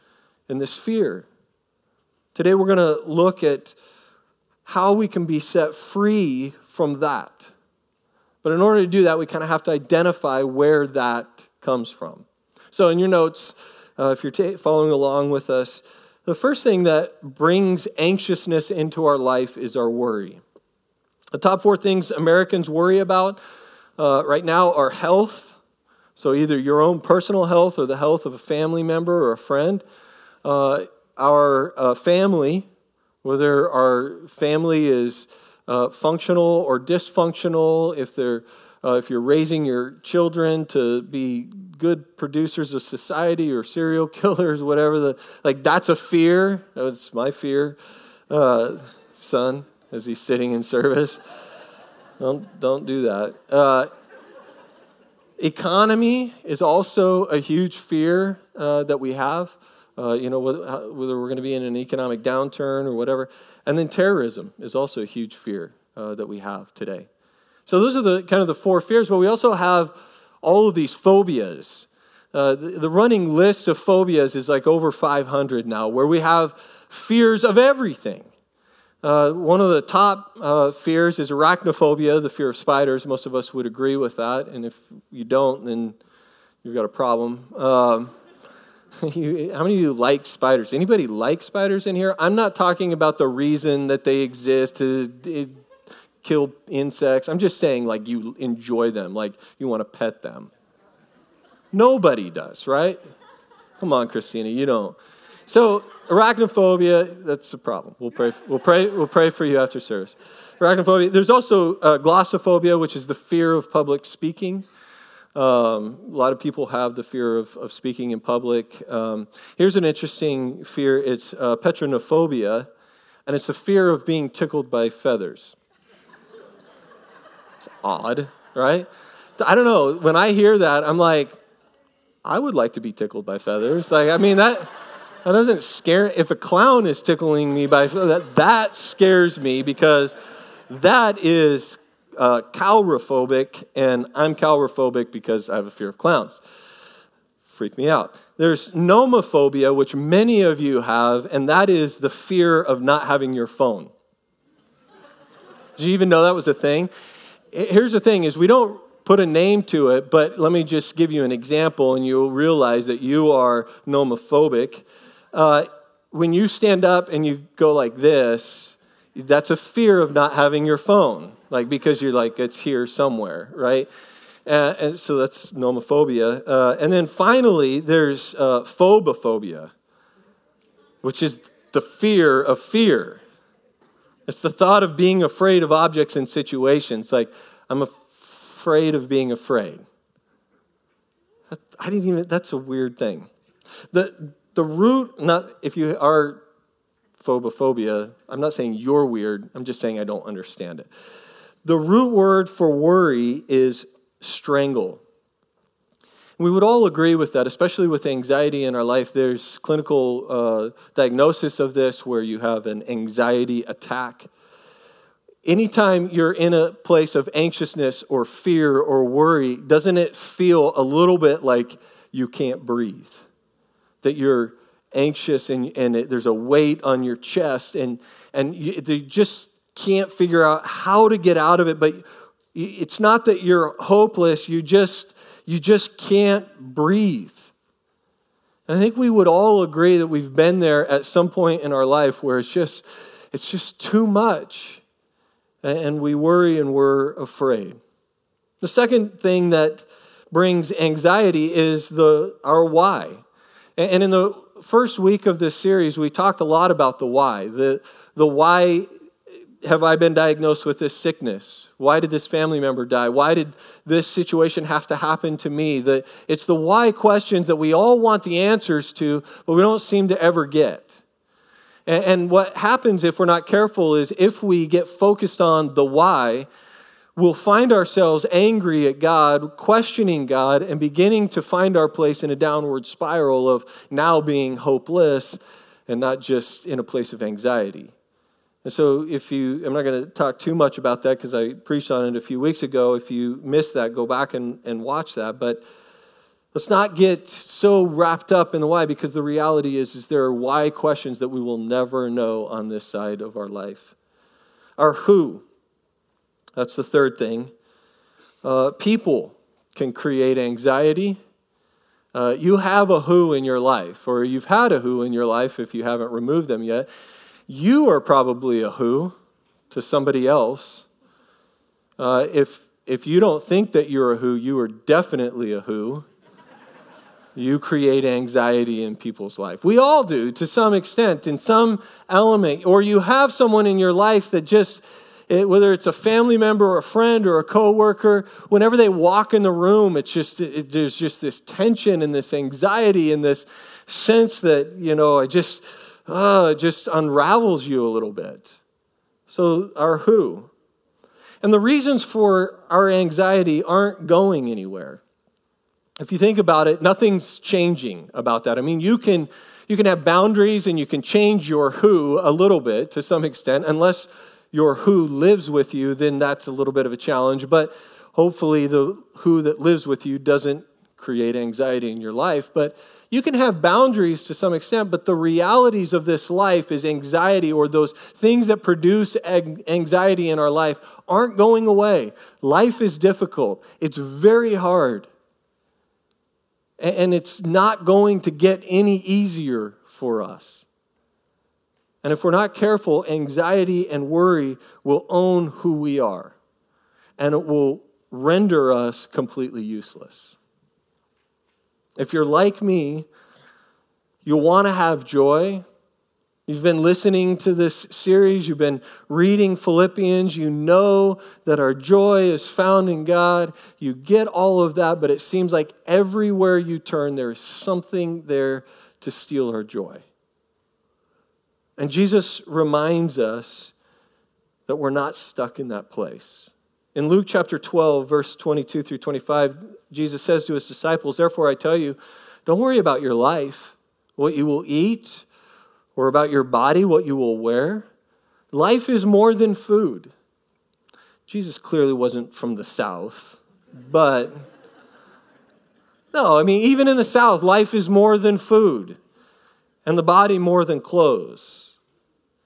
and 0.48 0.62
this 0.62 0.78
fear. 0.78 1.26
Today, 2.36 2.54
we're 2.54 2.68
going 2.68 2.78
to 2.78 3.02
look 3.08 3.44
at 3.44 3.74
how 4.66 4.94
we 4.94 5.08
can 5.08 5.26
be 5.26 5.40
set 5.40 5.74
free 5.74 6.54
from 6.62 7.00
that. 7.00 7.50
But 8.44 8.52
in 8.52 8.62
order 8.62 8.82
to 8.82 8.88
do 8.88 9.02
that, 9.04 9.18
we 9.18 9.26
kind 9.26 9.44
of 9.44 9.50
have 9.50 9.64
to 9.64 9.72
identify 9.72 10.44
where 10.44 10.86
that 10.86 11.33
comes 11.64 11.92
from. 11.92 12.26
So, 12.70 12.90
in 12.90 13.00
your 13.00 13.08
notes, 13.08 13.90
uh, 13.98 14.16
if 14.18 14.24
you're 14.24 14.58
following 14.58 14.92
along 14.92 15.32
with 15.32 15.50
us, 15.50 15.82
the 16.26 16.36
first 16.36 16.64
thing 16.64 16.84
that 16.84 17.22
brings 17.22 17.88
anxiousness 17.98 18.72
into 18.72 19.06
our 19.06 19.18
life 19.18 19.58
is 19.58 19.76
our 19.76 19.90
worry. 19.90 20.42
The 21.32 21.38
top 21.38 21.62
four 21.62 21.78
things 21.78 22.12
Americans 22.12 22.70
worry 22.70 23.00
about 23.00 23.40
uh, 23.98 24.24
right 24.26 24.46
now 24.46 24.74
are 24.74 24.92
health. 24.92 25.58
So, 26.16 26.34
either 26.34 26.58
your 26.58 26.82
own 26.82 27.00
personal 27.00 27.46
health 27.46 27.80
or 27.80 27.86
the 27.86 27.98
health 27.98 28.26
of 28.26 28.34
a 28.34 28.38
family 28.38 28.84
member 28.84 29.24
or 29.24 29.32
a 29.32 29.38
friend. 29.38 29.84
Uh, 30.46 30.86
our 31.18 31.74
uh, 31.78 31.94
family, 31.94 32.68
whether 33.22 33.70
our 33.70 34.28
family 34.28 34.88
is 34.88 35.28
uh, 35.68 35.90
functional 35.90 36.44
or 36.44 36.80
dysfunctional, 36.80 37.96
if 37.98 38.16
they're 38.16 38.44
uh, 38.84 38.96
if 38.96 39.10
you're 39.10 39.22
raising 39.22 39.66
your 39.66 40.00
children 40.00 40.66
to 40.66 41.02
be 41.04 41.50
good 41.78 42.18
producers 42.18 42.74
of 42.74 42.82
society 42.82 43.52
or 43.52 43.64
serial 43.64 44.08
killers, 44.20 44.62
whatever 44.62 45.00
the 45.00 45.40
like, 45.44 45.64
that's 45.64 45.90
a 45.90 45.96
fear. 45.96 46.64
That's 46.76 47.14
my 47.14 47.32
fear, 47.32 47.78
uh, 48.30 48.78
son, 49.14 49.66
as 49.92 50.06
he's 50.06 50.20
sitting 50.20 50.52
in 50.52 50.64
service. 50.64 51.20
Don't 52.20 52.60
don't 52.60 52.86
do 52.86 53.02
that. 53.02 53.36
Uh, 53.50 53.88
economy 55.40 56.34
is 56.44 56.62
also 56.62 57.26
a 57.26 57.40
huge 57.40 57.78
fear 57.78 58.40
uh, 58.56 58.84
that 58.84 59.00
we 59.00 59.14
have. 59.14 59.56
Uh, 59.96 60.14
you 60.14 60.28
know, 60.28 60.40
whether, 60.40 60.92
whether 60.92 61.20
we're 61.20 61.28
going 61.28 61.36
to 61.36 61.44
be 61.44 61.54
in 61.54 61.62
an 61.62 61.78
economic 61.78 62.24
downturn 62.24 62.86
or 62.86 62.96
whatever. 62.96 63.30
And 63.64 63.78
then 63.78 63.90
terrorism 63.90 64.52
is 64.58 64.74
also 64.74 65.04
a 65.04 65.06
huge 65.06 65.36
fear 65.36 65.76
uh, 65.96 66.16
that 66.16 66.26
we 66.26 66.40
have 66.40 66.74
today. 66.74 67.10
So 67.66 67.80
those 67.80 67.96
are 67.96 68.02
the 68.02 68.24
kind 68.24 68.42
of 68.42 68.48
the 68.48 68.56
four 68.56 68.82
fears, 68.82 69.10
but 69.10 69.18
we 69.18 69.28
also 69.28 69.54
have 69.54 70.00
all 70.42 70.68
of 70.68 70.76
these 70.76 70.94
phobias. 70.94 71.88
Uh, 72.34 72.56
the, 72.56 72.70
the, 72.72 72.90
running 72.90 73.30
list 73.30 73.68
of 73.68 73.78
phobias 73.78 74.36
is 74.36 74.50
like 74.50 74.66
over 74.66 74.92
500 74.92 75.68
now, 75.68 75.88
where 75.88 76.08
we 76.08 76.20
have 76.20 76.60
fears 76.60 77.46
of 77.46 77.58
everything. 77.58 78.24
Uh, 79.04 79.34
one 79.34 79.62
of 79.62 79.70
the 79.70 79.82
top 79.82 80.32
uh, 80.42 80.72
fears 80.72 81.20
is 81.20 81.30
arachnophobia, 81.30 82.22
the 82.22 82.30
fear 82.30 82.50
of 82.50 82.58
spiders. 82.58 83.06
Most 83.06 83.26
of 83.26 83.36
us 83.36 83.54
would 83.54 83.66
agree 83.66 83.98
with 83.98 84.16
that, 84.16 84.48
and 84.48 84.66
if 84.66 84.78
you 85.12 85.24
don't, 85.24 85.66
then 85.66 85.94
you've 86.64 86.74
got 86.74 86.86
a 86.86 86.90
problem. 86.90 87.54
Um, 87.56 88.10
you, 89.14 89.54
how 89.54 89.64
many 89.64 89.76
of 89.76 89.82
you 89.82 89.94
like 89.94 90.26
spiders? 90.26 90.74
Anybody 90.74 91.06
like 91.06 91.44
spiders 91.44 91.86
in 91.86 91.96
here? 91.96 92.16
I'm 92.18 92.36
not 92.36 92.56
talking 92.56 92.94
about 92.94 93.18
the 93.18 93.28
reason 93.28 93.88
that 93.88 94.06
they 94.06 94.22
exist 94.22 94.78
to 94.78 95.08
kill 96.24 96.54
insects. 96.70 97.28
I'm 97.28 97.40
just 97.40 97.60
saying, 97.60 97.86
like, 97.86 98.08
you 98.08 98.36
enjoy 98.40 98.92
them, 98.92 99.14
like, 99.14 99.34
you 99.60 99.68
want 99.68 99.82
to 99.82 99.86
pet 99.86 100.24
them. 100.24 100.52
Nobody 101.72 102.30
does, 102.30 102.68
right? 102.68 103.00
Come 103.80 103.94
on, 103.94 104.08
Christina, 104.08 104.50
you 104.50 104.66
don't. 104.66 104.96
So, 105.46 105.84
arachnophobia, 106.08 107.26
that's 107.26 107.54
a 107.54 107.58
problem. 107.58 107.96
We'll 108.00 108.12
pray, 108.12 108.32
we'll 108.48 108.60
pray, 108.60 108.88
we'll 108.88 109.08
pray 109.08 109.30
for 109.30 109.44
you 109.44 109.60
after 109.60 109.80
service. 109.80 110.16
Arachnophobia. 110.60 111.12
There's 111.12 111.30
also 111.30 111.76
uh, 111.80 111.98
glossophobia, 111.98 112.80
which 112.80 112.96
is 112.96 113.08
the 113.08 113.16
fear 113.16 113.54
of 113.54 113.72
public 113.72 114.06
speaking. 114.06 114.64
Um, 115.36 115.98
a 116.06 116.16
lot 116.16 116.32
of 116.32 116.40
people 116.40 116.68
have 116.68 116.96
the 116.96 117.04
fear 117.04 117.38
of, 117.38 117.58
of 117.58 117.74
speaking 117.74 118.12
in 118.12 118.20
public. 118.20 118.88
Um, 118.90 119.28
here's 119.58 119.76
an 119.76 119.84
interesting 119.84 120.64
fear 120.64 120.98
it's 121.00 121.34
uh, 121.34 121.56
pteronophobia, 121.56 122.68
and 123.26 123.36
it's 123.36 123.48
the 123.48 123.54
fear 123.54 123.90
of 123.90 124.06
being 124.06 124.30
tickled 124.30 124.70
by 124.70 124.90
feathers 124.90 125.56
odd, 127.84 128.28
right? 128.56 128.88
I 129.46 129.56
don't 129.56 129.66
know. 129.66 129.96
When 129.98 130.16
I 130.16 130.32
hear 130.32 130.58
that, 130.58 130.84
I'm 130.84 130.98
like, 130.98 131.32
I 132.24 132.40
would 132.40 132.54
like 132.54 132.74
to 132.74 132.82
be 132.82 132.92
tickled 132.92 133.26
by 133.26 133.40
feathers. 133.40 133.92
Like, 133.92 134.10
I 134.10 134.18
mean, 134.18 134.38
that 134.38 134.60
that 135.26 135.32
doesn't 135.32 135.64
scare. 135.64 136.08
If 136.12 136.32
a 136.32 136.36
clown 136.36 136.86
is 136.86 137.02
tickling 137.02 137.54
me 137.54 137.68
by 137.68 137.88
that, 137.88 138.36
that 138.36 138.76
scares 138.76 139.40
me 139.40 139.62
because 139.62 140.16
that 140.70 141.18
is 141.20 141.78
uh, 142.18 142.42
and 143.76 144.06
I'm 144.16 144.36
coulrophobic 144.36 145.12
because 145.12 145.50
I 145.50 145.56
have 145.56 145.66
a 145.66 145.72
fear 145.72 145.90
of 145.90 145.98
clowns. 145.98 147.08
Freak 147.44 147.78
me 147.78 147.90
out. 147.90 148.16
There's 148.38 148.72
nomophobia, 148.72 149.76
which 149.76 149.96
many 149.96 150.42
of 150.42 150.60
you 150.60 150.82
have, 150.82 151.26
and 151.32 151.48
that 151.50 151.70
is 151.70 152.00
the 152.00 152.10
fear 152.10 152.62
of 152.62 152.82
not 152.82 153.08
having 153.08 153.34
your 153.34 153.48
phone. 153.48 153.90
Did 155.78 155.88
you 155.88 155.94
even 155.94 156.10
know 156.10 156.24
that 156.24 156.36
was 156.36 156.48
a 156.48 156.54
thing? 156.54 156.90
Here's 157.54 157.92
the 157.92 158.00
thing 158.00 158.24
is 158.24 158.38
we 158.38 158.48
don't 158.48 158.82
put 159.06 159.20
a 159.20 159.26
name 159.26 159.64
to 159.64 159.90
it, 159.90 160.10
but 160.10 160.40
let 160.40 160.52
me 160.52 160.64
just 160.64 160.96
give 160.96 161.12
you 161.12 161.24
an 161.24 161.32
example 161.32 161.96
and 161.96 162.06
you'll 162.06 162.32
realize 162.32 162.88
that 162.88 163.02
you 163.02 163.32
are 163.32 163.66
nomophobic. 163.86 164.84
Uh, 165.34 165.66
when 166.10 166.34
you 166.34 166.48
stand 166.48 166.84
up 166.86 167.10
and 167.10 167.26
you 167.26 167.48
go 167.56 167.74
like 167.74 167.96
this, 167.96 168.78
that's 169.16 169.50
a 169.50 169.58
fear 169.58 170.00
of 170.00 170.14
not 170.14 170.34
having 170.34 170.66
your 170.66 170.78
phone, 170.78 171.34
like 171.50 171.70
because 171.70 172.02
you're 172.02 172.14
like, 172.14 172.40
it's 172.40 172.62
here 172.62 172.88
somewhere, 172.88 173.52
right? 173.54 173.90
Uh, 174.48 174.74
and 174.80 175.00
so 175.00 175.18
that's 175.18 175.52
nomophobia. 175.52 176.42
Uh, 176.46 176.76
and 176.80 176.92
then 176.92 177.08
finally, 177.08 177.80
there's 177.80 178.36
uh, 178.36 178.62
phobophobia, 178.62 179.72
which 181.02 181.22
is 181.22 181.52
the 181.72 181.82
fear 181.82 182.42
of 182.42 182.60
fear. 182.60 183.22
It's 184.28 184.40
the 184.40 184.50
thought 184.50 184.84
of 184.84 184.96
being 184.96 185.22
afraid 185.22 185.64
of 185.64 185.72
objects 185.72 186.16
and 186.16 186.28
situations. 186.28 187.12
Like, 187.12 187.32
I'm 187.70 187.82
afraid 187.82 188.96
of 188.96 189.10
being 189.10 189.32
afraid. 189.32 189.80
I 191.80 191.90
didn't 191.90 192.08
even, 192.08 192.28
that's 192.28 192.54
a 192.54 192.58
weird 192.58 192.98
thing. 192.98 193.30
The, 193.92 194.34
the 194.54 194.64
root, 194.64 195.22
not 195.22 195.46
if 195.62 195.78
you 195.78 195.98
are 196.00 196.42
phobophobia, 197.24 198.14
I'm 198.28 198.40
not 198.40 198.54
saying 198.54 198.76
you're 198.76 199.06
weird, 199.06 199.50
I'm 199.54 199.66
just 199.66 199.80
saying 199.80 200.00
I 200.00 200.04
don't 200.04 200.26
understand 200.26 200.80
it. 200.80 200.88
The 201.66 201.78
root 201.78 202.14
word 202.14 202.50
for 202.50 202.76
worry 202.76 203.44
is 203.48 203.86
strangle. 204.20 205.02
We 206.38 206.50
would 206.50 206.64
all 206.64 206.86
agree 206.88 207.16
with 207.16 207.34
that, 207.34 207.46
especially 207.46 207.88
with 207.88 208.06
anxiety 208.06 208.64
in 208.64 208.76
our 208.76 208.84
life. 208.84 209.14
There's 209.14 209.58
clinical 209.60 210.26
uh, 210.30 210.70
diagnosis 210.96 211.60
of 211.60 211.74
this 211.74 212.06
where 212.06 212.22
you 212.22 212.40
have 212.40 212.66
an 212.66 212.88
anxiety 212.90 213.64
attack. 213.64 214.26
Anytime 215.46 216.10
you're 216.12 216.32
in 216.32 216.54
a 216.54 216.72
place 216.72 217.16
of 217.16 217.30
anxiousness 217.36 218.04
or 218.04 218.26
fear 218.26 218.80
or 218.80 219.04
worry, 219.06 219.58
doesn't 219.58 219.98
it 219.98 220.16
feel 220.16 220.74
a 220.76 220.82
little 220.82 221.18
bit 221.18 221.44
like 221.44 221.80
you 222.12 222.28
can't 222.28 222.66
breathe? 222.66 223.12
That 224.02 224.16
you're 224.16 224.54
anxious 224.96 225.50
and, 225.50 225.76
and 225.78 225.96
it, 225.96 226.10
there's 226.10 226.26
a 226.26 226.34
weight 226.34 226.82
on 226.84 227.04
your 227.04 227.16
chest 227.16 227.76
and, 227.76 228.02
and 228.34 228.56
you, 228.56 228.82
you 228.86 229.02
just 229.02 229.50
can't 229.76 230.12
figure 230.12 230.46
out 230.46 230.66
how 230.66 231.10
to 231.10 231.18
get 231.18 231.38
out 231.38 231.60
of 231.60 231.68
it, 231.68 231.80
but 231.80 231.94
it's 232.56 233.00
not 233.00 233.26
that 233.26 233.42
you're 233.44 233.76
hopeless, 233.80 234.48
you 234.48 234.62
just 234.62 235.18
you 235.46 235.60
just 235.60 235.98
can't 235.98 236.48
breathe. 236.60 237.32
And 238.68 238.78
I 238.78 238.82
think 238.82 238.96
we 238.96 239.10
would 239.10 239.28
all 239.28 239.62
agree 239.62 239.98
that 239.98 240.08
we've 240.08 240.34
been 240.34 240.60
there 240.60 240.88
at 240.88 241.06
some 241.06 241.30
point 241.30 241.62
in 241.62 241.74
our 241.74 241.86
life 241.86 242.24
where 242.24 242.40
it's 242.40 242.54
just 242.54 242.86
it's 243.34 243.52
just 243.52 243.82
too 243.82 244.08
much. 244.08 244.82
And 245.64 246.02
we 246.02 246.14
worry 246.14 246.60
and 246.60 246.74
we're 246.74 247.14
afraid. 247.14 247.76
The 248.60 248.68
second 248.68 249.20
thing 249.20 249.50
that 249.50 249.86
brings 250.32 250.72
anxiety 250.74 251.54
is 251.54 251.90
the 251.90 252.38
our 252.44 252.66
why. 252.66 253.18
And 253.78 254.04
in 254.04 254.12
the 254.12 254.34
first 254.62 255.00
week 255.00 255.26
of 255.26 255.40
this 255.40 255.56
series, 255.56 255.98
we 255.98 256.10
talked 256.10 256.40
a 256.40 256.46
lot 256.46 256.72
about 256.72 257.00
the 257.00 257.08
why. 257.08 257.48
The, 257.48 257.82
the 258.16 258.28
why 258.28 258.86
have 259.66 259.84
I 259.84 259.96
been 259.96 260.14
diagnosed 260.14 260.66
with 260.66 260.80
this 260.80 260.96
sickness? 260.96 261.70
Why 261.78 262.00
did 262.00 262.10
this 262.10 262.28
family 262.28 262.60
member 262.60 262.86
die? 262.86 263.10
Why 263.10 263.34
did 263.34 263.54
this 263.86 264.08
situation 264.08 264.66
have 264.66 264.88
to 264.88 264.98
happen 264.98 265.38
to 265.38 265.50
me? 265.50 265.80
The, 265.80 266.06
it's 266.28 266.46
the 266.46 266.56
why 266.56 266.92
questions 266.92 267.48
that 267.48 267.56
we 267.56 267.74
all 267.74 268.00
want 268.00 268.24
the 268.24 268.40
answers 268.40 268.94
to, 268.94 269.22
but 269.46 269.54
we 269.54 269.62
don't 269.62 269.82
seem 269.82 270.08
to 270.10 270.22
ever 270.22 270.46
get. 270.46 271.04
And, 271.88 272.04
and 272.04 272.30
what 272.30 272.58
happens 272.58 273.04
if 273.04 273.20
we're 273.20 273.26
not 273.26 273.48
careful 273.48 273.96
is 273.96 274.14
if 274.18 274.44
we 274.44 274.68
get 274.68 274.88
focused 274.88 275.42
on 275.42 275.76
the 275.76 275.86
why, 275.86 276.48
we'll 277.16 277.34
find 277.34 277.72
ourselves 277.72 278.26
angry 278.32 278.88
at 278.88 279.00
God, 279.00 279.58
questioning 279.58 280.26
God, 280.26 280.62
and 280.62 280.80
beginning 280.80 281.30
to 281.30 281.42
find 281.42 281.78
our 281.78 281.90
place 281.90 282.24
in 282.24 282.30
a 282.30 282.36
downward 282.36 282.88
spiral 282.88 283.50
of 283.50 283.88
now 283.90 284.22
being 284.22 284.58
hopeless 284.58 285.38
and 285.88 286.00
not 286.00 286.22
just 286.22 286.66
in 286.66 286.80
a 286.80 286.84
place 286.84 287.14
of 287.14 287.22
anxiety. 287.22 287.92
And 288.64 288.72
so, 288.72 289.06
if 289.10 289.32
you, 289.32 289.66
I'm 289.66 289.74
not 289.74 289.82
going 289.82 290.06
to 290.06 290.10
talk 290.10 290.40
too 290.40 290.56
much 290.56 290.78
about 290.78 291.02
that 291.04 291.18
because 291.18 291.34
I 291.34 291.54
preached 291.54 291.92
on 291.92 292.06
it 292.08 292.16
a 292.16 292.22
few 292.22 292.40
weeks 292.40 292.64
ago. 292.64 292.96
If 292.96 293.12
you 293.12 293.42
missed 293.44 293.74
that, 293.74 293.94
go 293.94 294.06
back 294.06 294.34
and, 294.34 294.60
and 294.66 294.84
watch 294.84 295.16
that. 295.16 295.38
But 295.38 295.64
let's 296.54 296.70
not 296.70 296.96
get 296.96 297.28
so 297.28 297.86
wrapped 297.86 298.32
up 298.32 298.56
in 298.56 298.62
the 298.62 298.68
why 298.68 298.86
because 298.86 299.12
the 299.12 299.24
reality 299.24 299.76
is, 299.76 299.96
is 299.96 300.08
there 300.08 300.24
are 300.24 300.34
why 300.34 300.70
questions 300.70 301.20
that 301.20 301.28
we 301.28 301.42
will 301.42 301.58
never 301.58 302.10
know 302.10 302.48
on 302.48 302.70
this 302.70 302.86
side 302.86 303.22
of 303.22 303.36
our 303.36 303.50
life. 303.50 303.96
Our 304.78 304.94
who, 304.94 305.44
that's 306.56 306.78
the 306.78 306.84
third 306.84 307.18
thing. 307.18 307.52
Uh, 308.46 308.72
people 308.72 309.36
can 309.76 309.92
create 309.92 310.38
anxiety. 310.38 311.18
Uh, 312.16 312.36
you 312.38 312.58
have 312.58 312.90
a 312.90 313.02
who 313.02 313.34
in 313.34 313.44
your 313.44 313.60
life, 313.60 314.08
or 314.08 314.24
you've 314.24 314.46
had 314.46 314.72
a 314.72 314.80
who 314.80 315.02
in 315.02 315.14
your 315.14 315.26
life 315.26 315.60
if 315.60 315.74
you 315.74 315.84
haven't 315.84 316.12
removed 316.12 316.48
them 316.48 316.62
yet. 316.62 316.88
You 317.56 317.88
are 317.92 318.02
probably 318.02 318.64
a 318.64 318.72
who 318.72 319.14
to 319.70 319.80
somebody 319.80 320.28
else. 320.28 320.86
Uh, 322.00 322.26
if, 322.34 322.66
if 322.88 323.06
you 323.06 323.20
don't 323.20 323.44
think 323.44 323.74
that 323.74 323.92
you're 323.92 324.14
a 324.14 324.18
who, 324.18 324.34
you 324.34 324.58
are 324.58 324.68
definitely 324.68 325.54
a 325.54 325.60
who. 325.60 326.04
You 327.36 327.60
create 327.60 328.06
anxiety 328.06 328.84
in 328.84 328.96
people's 328.96 329.38
life. 329.38 329.64
We 329.64 329.78
all 329.78 330.04
do 330.04 330.32
to 330.32 330.48
some 330.48 330.74
extent, 330.74 331.28
in 331.28 331.38
some 331.38 331.84
element. 332.10 332.66
Or 332.66 332.82
you 332.82 333.02
have 333.02 333.32
someone 333.32 333.68
in 333.68 333.78
your 333.78 333.94
life 333.94 334.32
that 334.32 334.46
just, 334.46 334.84
it, 335.30 335.48
whether 335.48 335.74
it's 335.74 335.86
a 335.86 335.94
family 335.94 336.40
member 336.40 336.66
or 336.66 336.80
a 336.80 336.84
friend 336.84 337.28
or 337.28 337.38
a 337.38 337.44
coworker, 337.44 338.26
whenever 338.50 338.76
they 338.76 338.90
walk 338.90 339.32
in 339.32 339.44
the 339.44 339.52
room, 339.52 339.96
it's 339.96 340.12
just 340.12 340.42
it, 340.42 340.72
there's 340.72 340.98
just 340.98 341.22
this 341.22 341.40
tension 341.40 342.02
and 342.02 342.16
this 342.16 342.34
anxiety 342.34 343.14
and 343.14 343.24
this 343.24 343.46
sense 343.86 344.40
that 344.40 344.72
you 344.78 344.96
know 344.96 345.20
I 345.20 345.28
just 345.28 345.93
uh, 346.08 346.54
just 346.54 346.88
unravels 346.88 347.68
you 347.68 347.86
a 347.86 347.90
little 347.90 348.12
bit. 348.12 348.58
So, 349.28 349.70
our 349.76 350.00
who. 350.00 350.50
And 351.42 351.54
the 351.54 351.60
reasons 351.60 352.04
for 352.04 352.60
our 352.70 352.90
anxiety 352.90 353.64
aren't 353.64 354.08
going 354.08 354.50
anywhere. 354.50 355.02
If 356.00 356.12
you 356.12 356.18
think 356.18 356.38
about 356.38 356.68
it, 356.68 356.82
nothing's 356.82 357.40
changing 357.40 358.10
about 358.14 358.46
that. 358.46 358.58
I 358.58 358.62
mean, 358.62 358.80
you 358.80 358.98
can, 358.98 359.30
you 359.68 359.78
can 359.78 359.86
have 359.86 360.04
boundaries 360.04 360.68
and 360.68 360.80
you 360.80 360.86
can 360.86 361.02
change 361.02 361.50
your 361.50 361.72
who 361.72 362.20
a 362.20 362.32
little 362.32 362.62
bit 362.62 362.92
to 362.92 363.04
some 363.04 363.24
extent, 363.24 363.66
unless 363.66 364.08
your 364.52 364.76
who 364.76 365.06
lives 365.08 365.50
with 365.50 365.74
you, 365.74 365.94
then 365.96 366.20
that's 366.20 366.48
a 366.48 366.52
little 366.52 366.74
bit 366.74 366.86
of 366.86 366.94
a 366.94 366.98
challenge. 366.98 367.50
But 367.50 367.74
hopefully, 368.14 368.68
the 368.68 369.04
who 369.18 369.42
that 369.42 369.60
lives 369.60 369.86
with 369.88 370.06
you 370.06 370.20
doesn't 370.20 370.66
create 370.96 371.36
anxiety 371.36 371.92
in 371.92 372.00
your 372.00 372.14
life. 372.14 372.52
But 372.54 372.78
you 373.14 373.22
can 373.22 373.36
have 373.36 373.62
boundaries 373.62 374.24
to 374.24 374.34
some 374.34 374.56
extent, 374.56 374.90
but 374.90 375.06
the 375.06 375.14
realities 375.14 375.94
of 375.94 376.06
this 376.06 376.32
life 376.32 376.72
is 376.72 376.84
anxiety 376.84 377.54
or 377.54 377.68
those 377.68 377.92
things 377.92 378.48
that 378.48 378.64
produce 378.64 379.16
anxiety 379.24 380.32
in 380.32 380.40
our 380.40 380.50
life 380.50 380.80
aren't 381.08 381.38
going 381.38 381.68
away. 381.68 382.12
Life 382.42 382.82
is 382.82 382.98
difficult, 382.98 383.64
it's 383.80 383.98
very 383.98 384.56
hard. 384.56 385.06
And 386.80 387.14
it's 387.14 387.44
not 387.44 387.86
going 387.86 388.20
to 388.22 388.32
get 388.32 388.64
any 388.68 388.96
easier 388.98 389.76
for 389.86 390.24
us. 390.24 390.66
And 392.04 392.12
if 392.12 392.24
we're 392.24 392.32
not 392.32 392.56
careful, 392.56 393.06
anxiety 393.08 393.88
and 393.92 394.10
worry 394.10 394.58
will 394.84 395.06
own 395.08 395.50
who 395.50 395.74
we 395.74 396.00
are, 396.00 396.36
and 397.20 397.36
it 397.36 397.46
will 397.46 397.84
render 398.10 398.74
us 398.74 399.06
completely 399.06 399.62
useless. 399.62 400.36
If 401.98 402.14
you're 402.14 402.26
like 402.26 402.62
me, 402.62 403.06
you'll 404.24 404.42
want 404.42 404.68
to 404.68 404.74
have 404.74 405.06
joy. 405.06 405.64
You've 406.46 406.64
been 406.64 406.82
listening 406.82 407.38
to 407.38 407.54
this 407.54 407.88
series, 407.90 408.50
you've 408.50 408.58
been 408.58 408.82
reading 409.08 409.56
Philippians, 409.56 410.36
you 410.36 410.50
know 410.50 411.22
that 411.46 411.58
our 411.58 411.74
joy 411.74 412.24
is 412.24 412.50
found 412.50 412.90
in 412.90 413.06
God. 413.06 413.54
You 413.80 413.94
get 413.94 414.28
all 414.28 414.62
of 414.62 414.76
that, 414.76 415.00
but 415.00 415.10
it 415.10 415.22
seems 415.22 415.54
like 415.54 415.72
everywhere 415.86 416.58
you 416.58 416.80
turn, 416.80 417.16
there 417.16 417.32
is 417.32 417.40
something 417.40 418.24
there 418.24 418.66
to 419.00 419.10
steal 419.10 419.50
our 419.50 419.64
joy. 419.64 420.02
And 421.78 421.90
Jesus 421.90 422.42
reminds 422.46 423.18
us 423.18 423.72
that 424.68 424.76
we're 424.76 424.90
not 424.90 425.16
stuck 425.16 425.60
in 425.60 425.70
that 425.70 425.92
place. 425.92 426.50
In 426.96 427.08
Luke 427.08 427.26
chapter 427.28 427.58
12, 427.58 428.08
verse 428.08 428.36
22 428.36 428.84
through 428.84 429.00
25, 429.00 429.58
Jesus 429.92 430.22
says 430.22 430.46
to 430.46 430.54
his 430.54 430.68
disciples, 430.68 431.18
Therefore 431.18 431.50
I 431.50 431.56
tell 431.56 431.76
you, 431.76 431.98
don't 432.46 432.60
worry 432.60 432.78
about 432.78 433.02
your 433.02 433.16
life, 433.16 433.76
what 434.16 434.36
you 434.36 434.46
will 434.46 434.64
eat, 434.68 435.26
or 435.96 436.08
about 436.08 436.30
your 436.30 436.44
body, 436.44 436.86
what 436.86 437.06
you 437.06 437.16
will 437.16 437.38
wear. 437.38 437.86
Life 438.52 438.90
is 438.90 439.06
more 439.06 439.34
than 439.34 439.56
food. 439.56 440.12
Jesus 441.26 441.58
clearly 441.58 441.94
wasn't 441.94 442.36
from 442.36 442.56
the 442.56 442.64
South, 442.64 443.42
but 443.74 444.36
no, 446.14 446.38
I 446.38 446.44
mean, 446.44 446.62
even 446.62 446.88
in 446.88 446.96
the 446.96 447.04
South, 447.04 447.42
life 447.42 447.74
is 447.74 447.90
more 447.90 448.20
than 448.20 448.38
food, 448.38 448.98
and 449.84 449.98
the 449.98 450.04
body 450.04 450.38
more 450.38 450.64
than 450.64 450.80
clothes. 450.80 451.73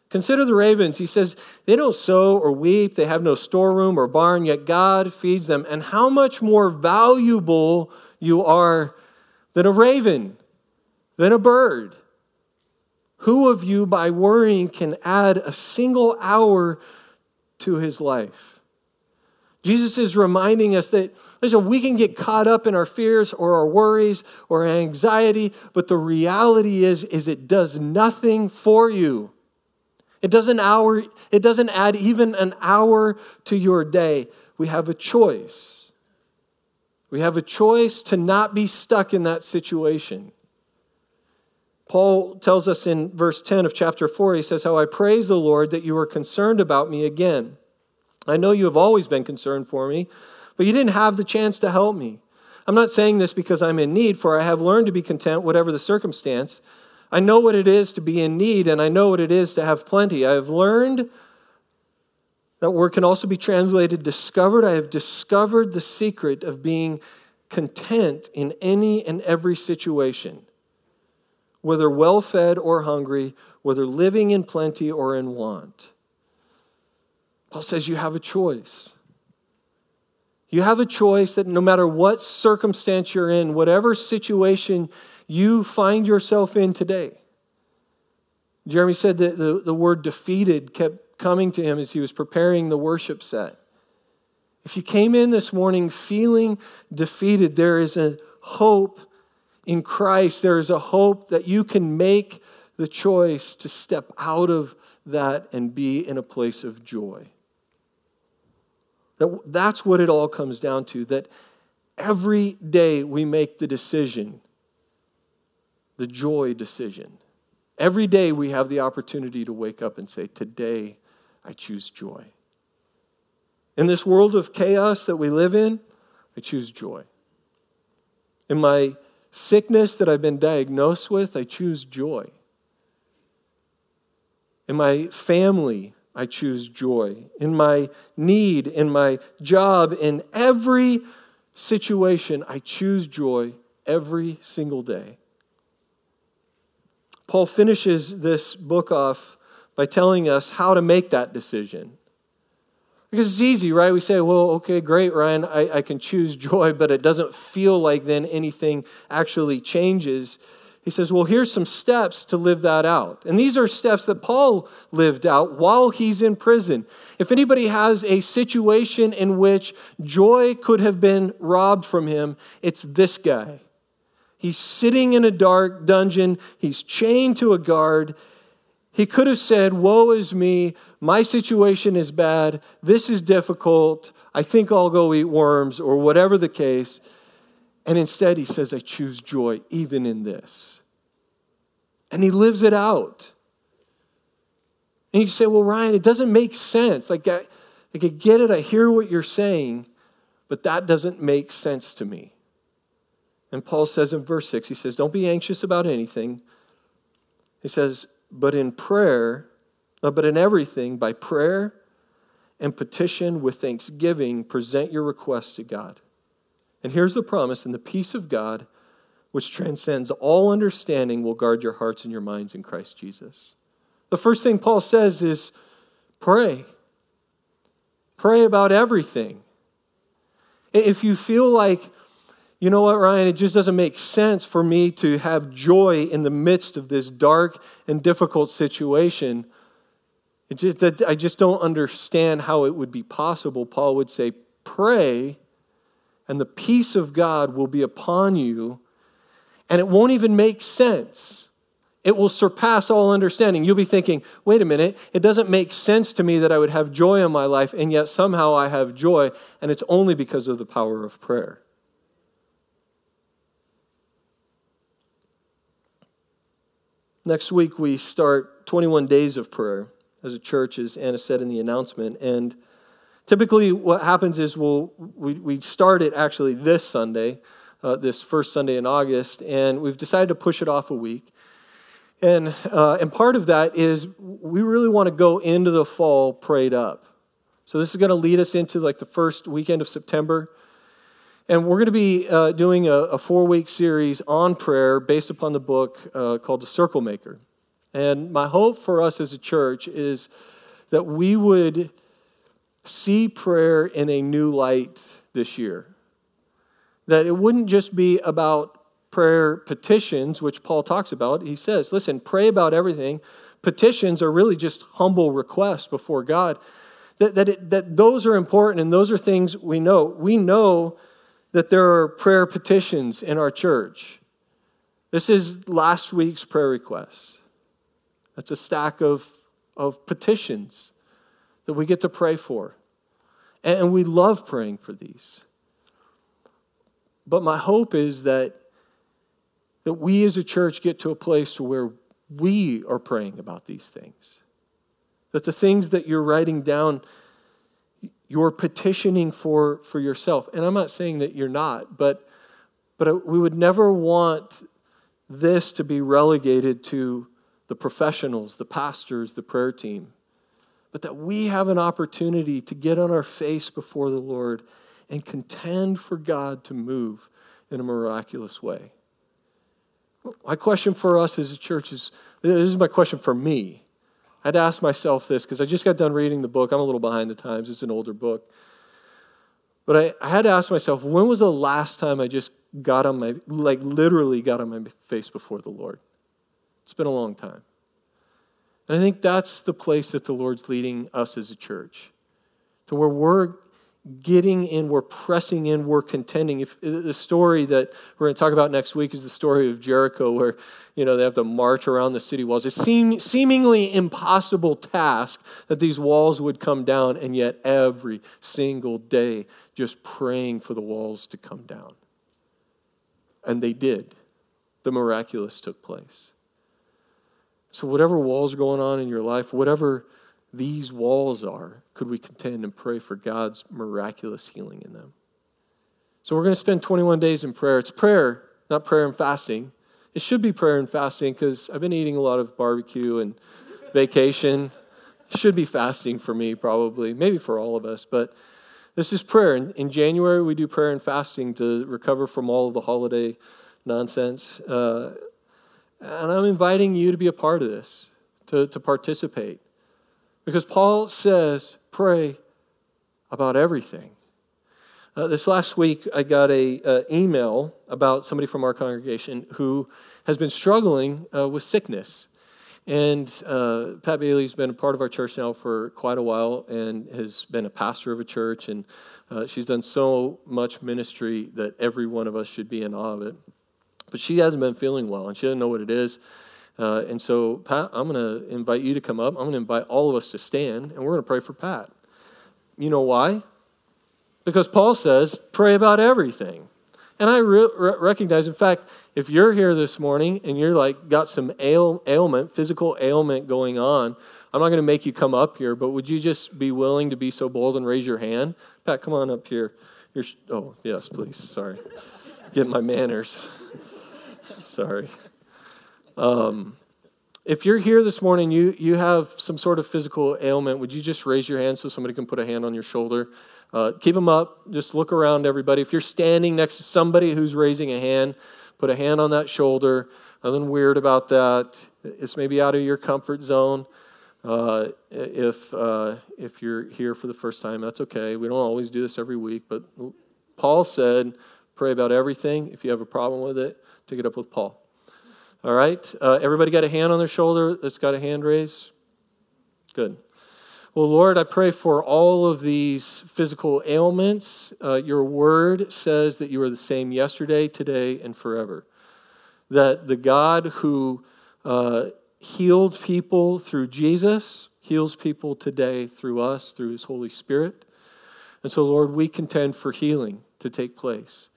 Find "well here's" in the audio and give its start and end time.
161.11-161.51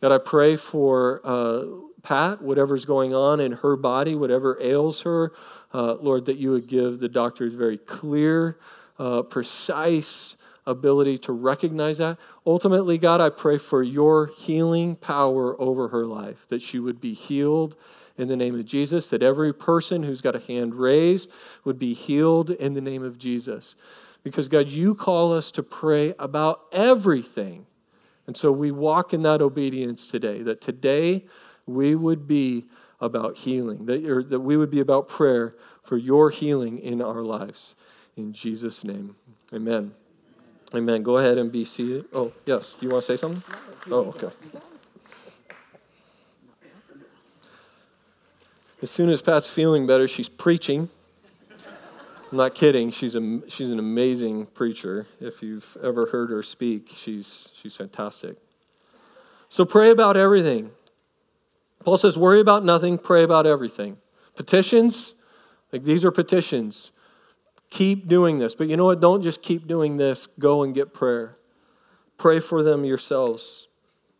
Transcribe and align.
God, 0.00 0.12
I 0.12 0.18
pray 0.18 0.56
for 0.56 1.20
uh, 1.24 1.64
Pat, 2.06 2.40
whatever's 2.40 2.84
going 2.84 3.12
on 3.12 3.40
in 3.40 3.50
her 3.50 3.74
body, 3.74 4.14
whatever 4.14 4.56
ails 4.62 5.02
her, 5.02 5.32
uh, 5.74 5.94
Lord, 5.94 6.26
that 6.26 6.36
you 6.36 6.52
would 6.52 6.68
give 6.68 7.00
the 7.00 7.08
doctors 7.08 7.52
very 7.52 7.78
clear, 7.78 8.58
uh, 8.96 9.22
precise 9.22 10.36
ability 10.66 11.18
to 11.18 11.32
recognize 11.32 11.98
that. 11.98 12.16
Ultimately, 12.46 12.96
God, 12.96 13.20
I 13.20 13.30
pray 13.30 13.58
for 13.58 13.82
your 13.82 14.28
healing 14.28 14.94
power 14.94 15.60
over 15.60 15.88
her 15.88 16.06
life, 16.06 16.46
that 16.46 16.62
she 16.62 16.78
would 16.78 17.00
be 17.00 17.12
healed 17.12 17.74
in 18.16 18.28
the 18.28 18.36
name 18.36 18.56
of 18.56 18.64
Jesus, 18.64 19.10
that 19.10 19.24
every 19.24 19.52
person 19.52 20.04
who's 20.04 20.20
got 20.20 20.36
a 20.36 20.40
hand 20.40 20.76
raised 20.76 21.28
would 21.64 21.78
be 21.78 21.92
healed 21.92 22.50
in 22.50 22.74
the 22.74 22.80
name 22.80 23.02
of 23.02 23.18
Jesus. 23.18 23.74
Because, 24.22 24.46
God, 24.46 24.68
you 24.68 24.94
call 24.94 25.32
us 25.32 25.50
to 25.50 25.62
pray 25.62 26.14
about 26.20 26.66
everything. 26.70 27.66
And 28.28 28.36
so 28.36 28.52
we 28.52 28.70
walk 28.70 29.12
in 29.12 29.22
that 29.22 29.42
obedience 29.42 30.06
today, 30.06 30.42
that 30.42 30.60
today 30.60 31.24
we 31.66 31.94
would 31.94 32.26
be 32.26 32.64
about 33.00 33.36
healing, 33.36 33.86
that, 33.86 34.04
or 34.06 34.22
that 34.22 34.40
we 34.40 34.56
would 34.56 34.70
be 34.70 34.80
about 34.80 35.08
prayer 35.08 35.54
for 35.82 35.96
your 35.96 36.30
healing 36.30 36.78
in 36.78 37.02
our 37.02 37.22
lives. 37.22 37.74
In 38.16 38.32
Jesus' 38.32 38.84
name, 38.84 39.16
amen. 39.52 39.92
Amen. 40.74 41.02
Go 41.02 41.18
ahead 41.18 41.38
and 41.38 41.52
be 41.52 41.64
seated. 41.64 42.06
Oh, 42.12 42.32
yes. 42.44 42.76
You 42.80 42.88
want 42.88 43.02
to 43.02 43.06
say 43.06 43.16
something? 43.16 43.42
Oh, 43.90 44.06
okay. 44.06 44.28
As 48.82 48.90
soon 48.90 49.08
as 49.10 49.22
Pat's 49.22 49.48
feeling 49.48 49.86
better, 49.86 50.08
she's 50.08 50.28
preaching. 50.28 50.90
I'm 52.30 52.38
not 52.38 52.54
kidding. 52.54 52.90
She's, 52.90 53.14
a, 53.14 53.42
she's 53.48 53.70
an 53.70 53.78
amazing 53.78 54.46
preacher. 54.46 55.06
If 55.20 55.42
you've 55.42 55.76
ever 55.82 56.06
heard 56.06 56.30
her 56.30 56.42
speak, 56.42 56.88
she's, 56.94 57.50
she's 57.54 57.76
fantastic. 57.76 58.36
So 59.48 59.64
pray 59.64 59.90
about 59.90 60.16
everything. 60.16 60.72
Paul 61.86 61.98
says, 61.98 62.18
worry 62.18 62.40
about 62.40 62.64
nothing, 62.64 62.98
pray 62.98 63.22
about 63.22 63.46
everything. 63.46 63.98
Petitions, 64.34 65.14
like 65.70 65.84
these 65.84 66.04
are 66.04 66.10
petitions. 66.10 66.90
Keep 67.70 68.08
doing 68.08 68.40
this. 68.40 68.56
But 68.56 68.66
you 68.66 68.76
know 68.76 68.86
what? 68.86 69.00
Don't 69.00 69.22
just 69.22 69.40
keep 69.40 69.68
doing 69.68 69.96
this. 69.96 70.26
Go 70.26 70.64
and 70.64 70.74
get 70.74 70.92
prayer. 70.92 71.36
Pray 72.18 72.40
for 72.40 72.64
them 72.64 72.84
yourselves. 72.84 73.68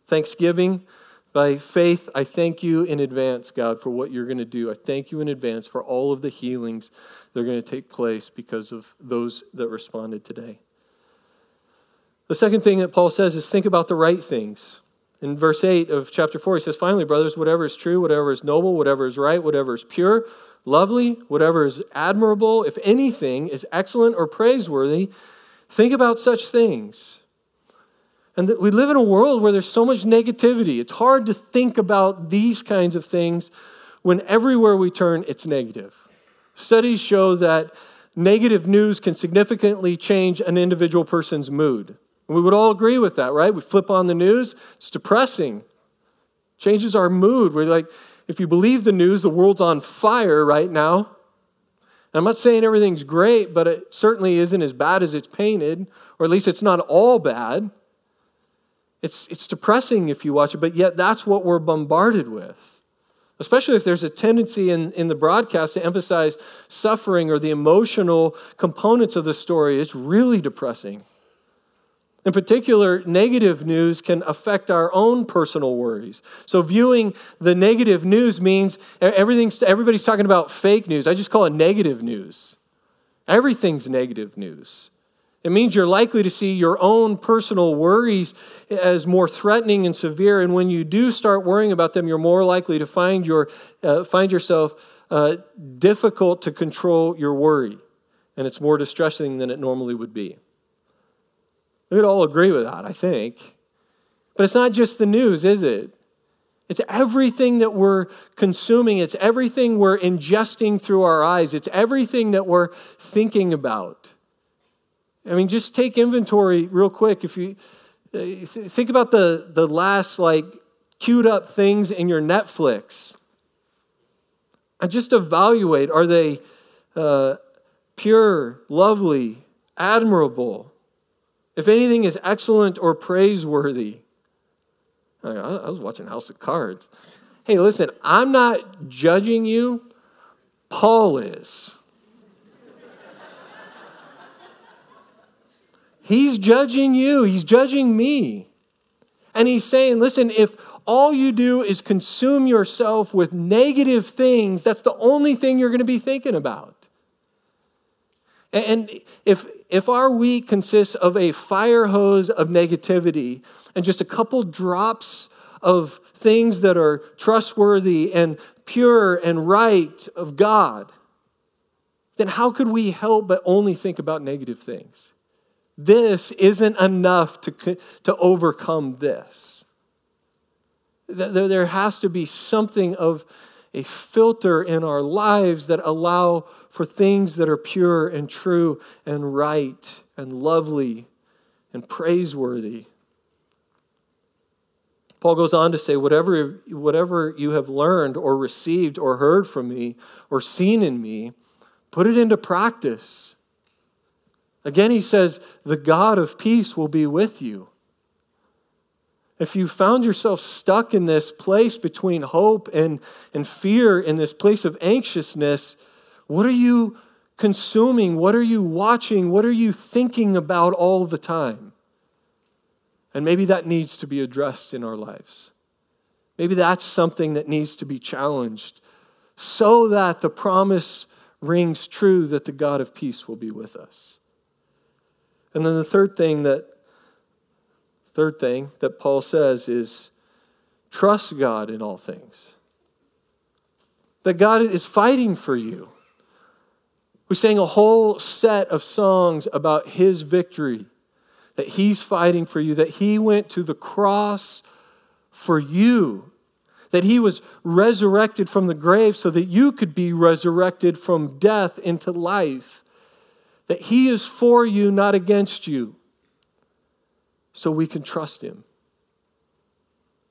Thanksgiving, 0.05 0.85
by 1.33 1.57
faith, 1.57 2.07
I 2.15 2.23
thank 2.23 2.63
you 2.63 2.85
in 2.85 3.01
advance, 3.01 3.51
God, 3.51 3.81
for 3.81 3.89
what 3.89 4.13
you're 4.13 4.27
going 4.27 4.37
to 4.37 4.45
do. 4.45 4.71
I 4.71 4.73
thank 4.73 5.11
you 5.11 5.19
in 5.19 5.27
advance 5.27 5.67
for 5.67 5.83
all 5.83 6.13
of 6.13 6.21
the 6.21 6.29
healings 6.29 6.89
that 7.33 7.41
are 7.41 7.45
going 7.45 7.61
to 7.61 7.69
take 7.69 7.89
place 7.89 8.29
because 8.29 8.71
of 8.71 8.95
those 8.97 9.43
that 9.53 9.67
responded 9.67 10.23
today. 10.23 10.59
The 12.29 12.35
second 12.35 12.61
thing 12.61 12.79
that 12.79 12.93
Paul 12.93 13.09
says 13.09 13.35
is 13.35 13.49
think 13.49 13.65
about 13.65 13.89
the 13.89 13.95
right 13.95 14.23
things. 14.23 14.79
In 15.21 15.37
verse 15.37 15.63
8 15.63 15.89
of 15.89 16.11
chapter 16.11 16.37
4, 16.37 16.55
he 16.55 16.61
says, 16.61 16.75
Finally, 16.75 17.05
brothers, 17.05 17.37
whatever 17.37 17.65
is 17.65 17.75
true, 17.75 17.99
whatever 17.99 18.31
is 18.31 18.43
noble, 18.43 18.75
whatever 18.75 19.05
is 19.07 19.17
right, 19.17 19.41
whatever 19.41 19.73
is 19.73 19.83
pure, 19.83 20.27
lovely, 20.63 21.13
whatever 21.27 21.65
is 21.65 21.81
admirable, 21.95 22.63
if 22.63 22.77
anything 22.83 23.47
is 23.47 23.65
excellent 23.71 24.15
or 24.15 24.27
praiseworthy, 24.27 25.09
think 25.69 25.91
about 25.91 26.19
such 26.19 26.47
things. 26.49 27.19
And 28.35 28.51
we 28.59 28.69
live 28.69 28.91
in 28.91 28.95
a 28.95 29.01
world 29.01 29.41
where 29.41 29.51
there's 29.51 29.69
so 29.69 29.83
much 29.83 30.03
negativity. 30.03 30.79
It's 30.79 30.93
hard 30.93 31.25
to 31.25 31.33
think 31.33 31.79
about 31.79 32.29
these 32.29 32.61
kinds 32.61 32.95
of 32.95 33.03
things 33.03 33.49
when 34.03 34.21
everywhere 34.21 34.77
we 34.77 34.91
turn, 34.91 35.25
it's 35.27 35.47
negative. 35.47 36.07
Studies 36.53 37.01
show 37.01 37.35
that 37.35 37.71
negative 38.15 38.67
news 38.67 38.99
can 38.99 39.15
significantly 39.15 39.97
change 39.97 40.39
an 40.41 40.57
individual 40.57 41.03
person's 41.03 41.49
mood. 41.49 41.97
We 42.27 42.41
would 42.41 42.53
all 42.53 42.71
agree 42.71 42.99
with 42.99 43.15
that, 43.15 43.31
right? 43.31 43.53
We 43.53 43.61
flip 43.61 43.89
on 43.89 44.07
the 44.07 44.15
news, 44.15 44.53
it's 44.75 44.89
depressing, 44.89 45.63
changes 46.57 46.95
our 46.95 47.09
mood. 47.09 47.53
We're 47.53 47.65
like, 47.65 47.87
if 48.27 48.39
you 48.39 48.47
believe 48.47 48.83
the 48.83 48.91
news, 48.91 49.21
the 49.21 49.29
world's 49.29 49.61
on 49.61 49.79
fire 49.79 50.45
right 50.45 50.69
now. 50.69 51.15
I'm 52.13 52.23
not 52.23 52.37
saying 52.37 52.63
everything's 52.63 53.03
great, 53.03 53.53
but 53.53 53.67
it 53.67 53.93
certainly 53.93 54.35
isn't 54.35 54.61
as 54.61 54.73
bad 54.73 55.03
as 55.03 55.13
it's 55.13 55.27
painted, 55.27 55.87
or 56.19 56.25
at 56.25 56.29
least 56.29 56.47
it's 56.47 56.63
not 56.63 56.79
all 56.81 57.19
bad. 57.19 57.69
It's, 59.01 59.27
it's 59.27 59.45
depressing 59.45 60.09
if 60.09 60.25
you 60.25 60.33
watch 60.33 60.55
it, 60.55 60.57
but 60.57 60.75
yet 60.75 60.97
that's 60.97 61.27
what 61.27 61.45
we're 61.45 61.59
bombarded 61.59 62.29
with. 62.29 62.81
Especially 63.39 63.75
if 63.75 63.83
there's 63.83 64.03
a 64.03 64.09
tendency 64.09 64.71
in, 64.71 64.91
in 64.93 65.09
the 65.09 65.15
broadcast 65.15 65.75
to 65.75 65.85
emphasize 65.85 66.35
suffering 66.67 67.29
or 67.29 67.37
the 67.37 67.51
emotional 67.51 68.35
components 68.57 69.15
of 69.15 69.25
the 69.25 69.33
story. 69.33 69.79
It's 69.79 69.93
really 69.93 70.41
depressing. 70.41 71.03
In 72.27 72.33
particular, 72.33 73.01
negative 73.05 73.65
news 73.65 74.01
can 74.01 74.21
affect 74.27 74.69
our 74.69 74.93
own 74.93 75.25
personal 75.25 75.77
worries. 75.77 76.21
So, 76.45 76.61
viewing 76.61 77.13
the 77.39 77.55
negative 77.55 78.03
news 78.03 78.41
means 78.41 78.77
everything's, 78.99 79.63
everybody's 79.63 80.03
talking 80.03 80.25
about 80.25 80.51
fake 80.51 80.89
news. 80.89 81.07
I 81.07 81.13
just 81.13 81.31
call 81.31 81.45
it 81.45 81.53
negative 81.53 82.03
news. 82.03 82.57
Everything's 83.29 83.89
negative 83.89 84.35
news. 84.35 84.89
It 85.45 85.53
means 85.53 85.73
you're 85.73 85.87
likely 85.87 86.21
to 86.21 86.29
see 86.29 86.53
your 86.53 86.77
own 86.81 87.15
personal 87.15 87.75
worries 87.75 88.33
as 88.69 89.07
more 89.07 89.29
threatening 89.29 89.85
and 89.85 89.95
severe. 89.95 90.41
And 90.41 90.53
when 90.53 90.69
you 90.69 90.83
do 90.83 91.13
start 91.13 91.45
worrying 91.45 91.71
about 91.71 91.93
them, 91.93 92.09
you're 92.09 92.17
more 92.17 92.43
likely 92.43 92.77
to 92.77 92.85
find, 92.85 93.25
your, 93.25 93.47
uh, 93.83 94.03
find 94.03 94.33
yourself 94.33 95.01
uh, 95.09 95.37
difficult 95.79 96.41
to 96.41 96.51
control 96.51 97.17
your 97.17 97.33
worry. 97.33 97.77
And 98.35 98.45
it's 98.45 98.59
more 98.59 98.77
distressing 98.77 99.37
than 99.37 99.49
it 99.49 99.59
normally 99.59 99.95
would 99.95 100.13
be. 100.13 100.39
We 101.89 101.97
would 101.97 102.05
all 102.05 102.23
agree 102.23 102.51
with 102.51 102.63
that, 102.63 102.85
I 102.85 102.91
think. 102.91 103.55
But 104.35 104.43
it's 104.43 104.55
not 104.55 104.71
just 104.71 104.99
the 104.99 105.05
news, 105.05 105.45
is 105.45 105.63
it? 105.63 105.91
It's 106.69 106.81
everything 106.89 107.59
that 107.59 107.73
we're 107.73 108.05
consuming. 108.35 108.97
It's 108.97 109.15
everything 109.15 109.79
we're 109.79 109.97
ingesting 109.97 110.81
through 110.81 111.03
our 111.03 111.23
eyes. 111.23 111.53
It's 111.53 111.69
everything 111.71 112.31
that 112.31 112.45
we're 112.45 112.73
thinking 112.73 113.53
about. 113.53 114.13
I 115.25 115.33
mean, 115.33 115.47
just 115.47 115.75
take 115.75 115.97
inventory 115.97 116.67
real 116.67 116.89
quick. 116.89 117.23
If 117.23 117.37
you 117.37 117.55
uh, 118.13 118.19
think 118.45 118.89
about 118.89 119.11
the, 119.11 119.49
the 119.49 119.67
last 119.67 120.19
like 120.19 120.45
queued 120.99 121.25
up 121.25 121.45
things 121.45 121.89
in 121.91 122.09
your 122.09 122.21
Netflix, 122.21 123.15
and 124.79 124.91
just 124.91 125.13
evaluate 125.13 125.89
are 125.89 126.05
they 126.05 126.39
uh, 126.95 127.37
pure, 127.95 128.61
lovely, 128.69 129.43
admirable? 129.77 130.73
If 131.57 131.67
anything 131.67 132.03
is 132.03 132.19
excellent 132.23 132.77
or 132.79 132.93
praiseworthy, 132.93 133.97
I 135.23 135.31
was 135.69 135.79
watching 135.79 136.05
House 136.05 136.29
of 136.29 136.39
Cards. 136.39 136.87
Hey, 137.45 137.57
listen, 137.57 137.89
I'm 138.03 138.31
not 138.31 138.87
judging 138.87 139.43
you. 139.45 139.89
Paul 140.69 141.17
is. 141.17 141.79
He's 146.03 146.37
judging 146.37 146.93
you, 146.93 147.23
he's 147.23 147.43
judging 147.43 147.97
me. 147.97 148.47
And 149.33 149.47
he's 149.47 149.65
saying, 149.65 149.99
listen, 149.99 150.29
if 150.29 150.55
all 150.85 151.11
you 151.11 151.31
do 151.31 151.63
is 151.63 151.81
consume 151.81 152.47
yourself 152.47 153.13
with 153.13 153.33
negative 153.33 154.05
things, 154.05 154.63
that's 154.63 154.83
the 154.83 154.95
only 154.95 155.35
thing 155.35 155.57
you're 155.57 155.69
going 155.69 155.79
to 155.79 155.85
be 155.85 155.99
thinking 155.99 156.35
about. 156.35 156.87
And 158.53 158.89
if, 159.25 159.45
if 159.69 159.89
our 159.89 160.09
week 160.09 160.47
consists 160.47 160.95
of 160.95 161.17
a 161.17 161.31
fire 161.31 161.87
hose 161.87 162.29
of 162.29 162.47
negativity 162.47 163.43
and 163.75 163.83
just 163.83 164.01
a 164.01 164.05
couple 164.05 164.43
drops 164.43 165.29
of 165.61 165.99
things 166.13 166.61
that 166.61 166.77
are 166.77 166.99
trustworthy 167.17 168.13
and 168.13 168.37
pure 168.65 169.15
and 169.15 169.47
right 169.47 170.07
of 170.15 170.35
God, 170.35 170.91
then 172.17 172.27
how 172.27 172.51
could 172.51 172.69
we 172.69 172.91
help 172.91 173.27
but 173.27 173.41
only 173.45 173.73
think 173.73 173.99
about 173.99 174.21
negative 174.21 174.59
things? 174.59 175.13
This 175.77 176.31
isn't 176.33 176.79
enough 176.79 177.41
to, 177.41 177.77
to 178.03 178.15
overcome 178.17 178.97
this. 178.97 179.65
There 181.07 181.67
has 181.67 181.99
to 181.99 182.09
be 182.09 182.25
something 182.25 182.95
of 182.95 183.25
a 183.77 183.83
filter 183.83 184.61
in 184.61 184.83
our 184.83 185.01
lives 185.01 185.67
that 185.67 185.79
allow 185.83 186.41
for 186.69 186.83
things 186.83 187.35
that 187.35 187.47
are 187.47 187.57
pure 187.57 188.07
and 188.07 188.27
true 188.27 188.81
and 189.05 189.35
right 189.35 190.01
and 190.17 190.33
lovely 190.33 191.05
and 191.73 191.87
praiseworthy. 191.87 192.85
Paul 195.19 195.35
goes 195.35 195.53
on 195.53 195.71
to 195.71 195.77
say, 195.77 195.95
whatever, 195.95 196.61
whatever 196.67 197.33
you 197.37 197.51
have 197.51 197.69
learned 197.69 198.17
or 198.17 198.35
received 198.35 198.97
or 198.97 199.17
heard 199.17 199.45
from 199.45 199.69
me 199.69 199.95
or 200.29 200.41
seen 200.41 200.81
in 200.81 201.01
me, 201.01 201.33
put 201.91 202.07
it 202.07 202.17
into 202.17 202.37
practice. 202.37 203.35
Again, 204.65 204.89
he 204.91 205.01
says, 205.01 205.57
the 205.63 205.77
God 205.77 206.17
of 206.17 206.39
peace 206.39 206.75
will 206.75 206.87
be 206.87 207.05
with 207.05 207.41
you. 207.41 207.69
If 209.39 209.55
you 209.55 209.67
found 209.67 210.03
yourself 210.03 210.39
stuck 210.39 210.93
in 210.93 211.05
this 211.05 211.31
place 211.31 211.77
between 211.77 212.23
hope 212.23 212.69
and, 212.73 212.99
and 213.33 213.47
fear, 213.47 213.99
in 213.99 214.15
this 214.15 214.33
place 214.33 214.65
of 214.65 214.77
anxiousness, 214.81 215.77
what 216.25 216.45
are 216.45 216.49
you 216.49 216.97
consuming? 217.37 218.15
What 218.15 218.35
are 218.35 218.43
you 218.43 218.63
watching? 218.63 219.29
What 219.29 219.45
are 219.45 219.51
you 219.51 219.71
thinking 219.71 220.35
about 220.35 220.73
all 220.73 221.05
the 221.05 221.19
time? 221.19 221.73
And 223.13 223.23
maybe 223.23 223.45
that 223.45 223.65
needs 223.65 223.97
to 223.99 224.07
be 224.07 224.21
addressed 224.21 224.73
in 224.73 224.83
our 224.83 224.95
lives. 224.95 225.51
Maybe 226.37 226.55
that's 226.55 226.83
something 226.83 227.33
that 227.35 227.47
needs 227.47 227.75
to 227.77 227.85
be 227.85 227.99
challenged 227.99 228.81
so 229.35 229.87
that 229.87 230.21
the 230.21 230.29
promise 230.29 231.05
rings 231.41 231.87
true 231.87 232.25
that 232.27 232.45
the 232.45 232.51
God 232.51 232.81
of 232.81 232.93
peace 232.93 233.27
will 233.27 233.35
be 233.35 233.51
with 233.51 233.75
us. 233.75 234.19
And 235.53 235.65
then 235.65 235.75
the 235.75 235.83
third 235.83 236.17
thing 236.17 236.43
that 236.43 236.65
Third 238.17 238.39
thing 238.39 238.71
that 238.79 238.99
Paul 238.99 239.21
says 239.21 239.69
is 239.69 240.09
trust 240.89 241.37
God 241.37 241.69
in 241.69 241.83
all 241.83 241.99
things. 241.99 242.55
That 244.23 244.39
God 244.39 244.61
is 244.61 244.87
fighting 244.87 245.35
for 245.35 245.55
you. 245.55 245.89
We 247.29 247.35
sang 247.35 247.59
a 247.59 247.65
whole 247.67 248.19
set 248.19 248.69
of 248.69 248.81
songs 248.81 249.47
about 249.53 249.89
his 249.89 250.23
victory, 250.23 250.87
that 251.57 251.67
he's 251.67 252.01
fighting 252.01 252.47
for 252.47 252.59
you, 252.59 252.73
that 252.73 252.89
he 252.89 253.19
went 253.19 253.49
to 253.49 253.61
the 253.61 253.75
cross 253.75 254.63
for 255.29 255.59
you, 255.59 256.31
that 256.89 257.03
he 257.03 257.19
was 257.19 257.43
resurrected 257.63 258.49
from 258.49 258.65
the 258.65 258.73
grave 258.73 259.15
so 259.15 259.29
that 259.29 259.45
you 259.45 259.71
could 259.71 259.93
be 259.93 260.11
resurrected 260.11 260.97
from 260.97 261.37
death 261.37 261.77
into 261.77 262.11
life, 262.11 262.83
that 263.67 263.81
he 263.81 264.09
is 264.09 264.25
for 264.25 264.65
you, 264.65 264.91
not 264.91 265.13
against 265.13 265.67
you, 265.67 265.97
so 267.57 267.71
we 267.71 267.87
can 267.87 268.03
trust 268.03 268.43
him. 268.43 268.63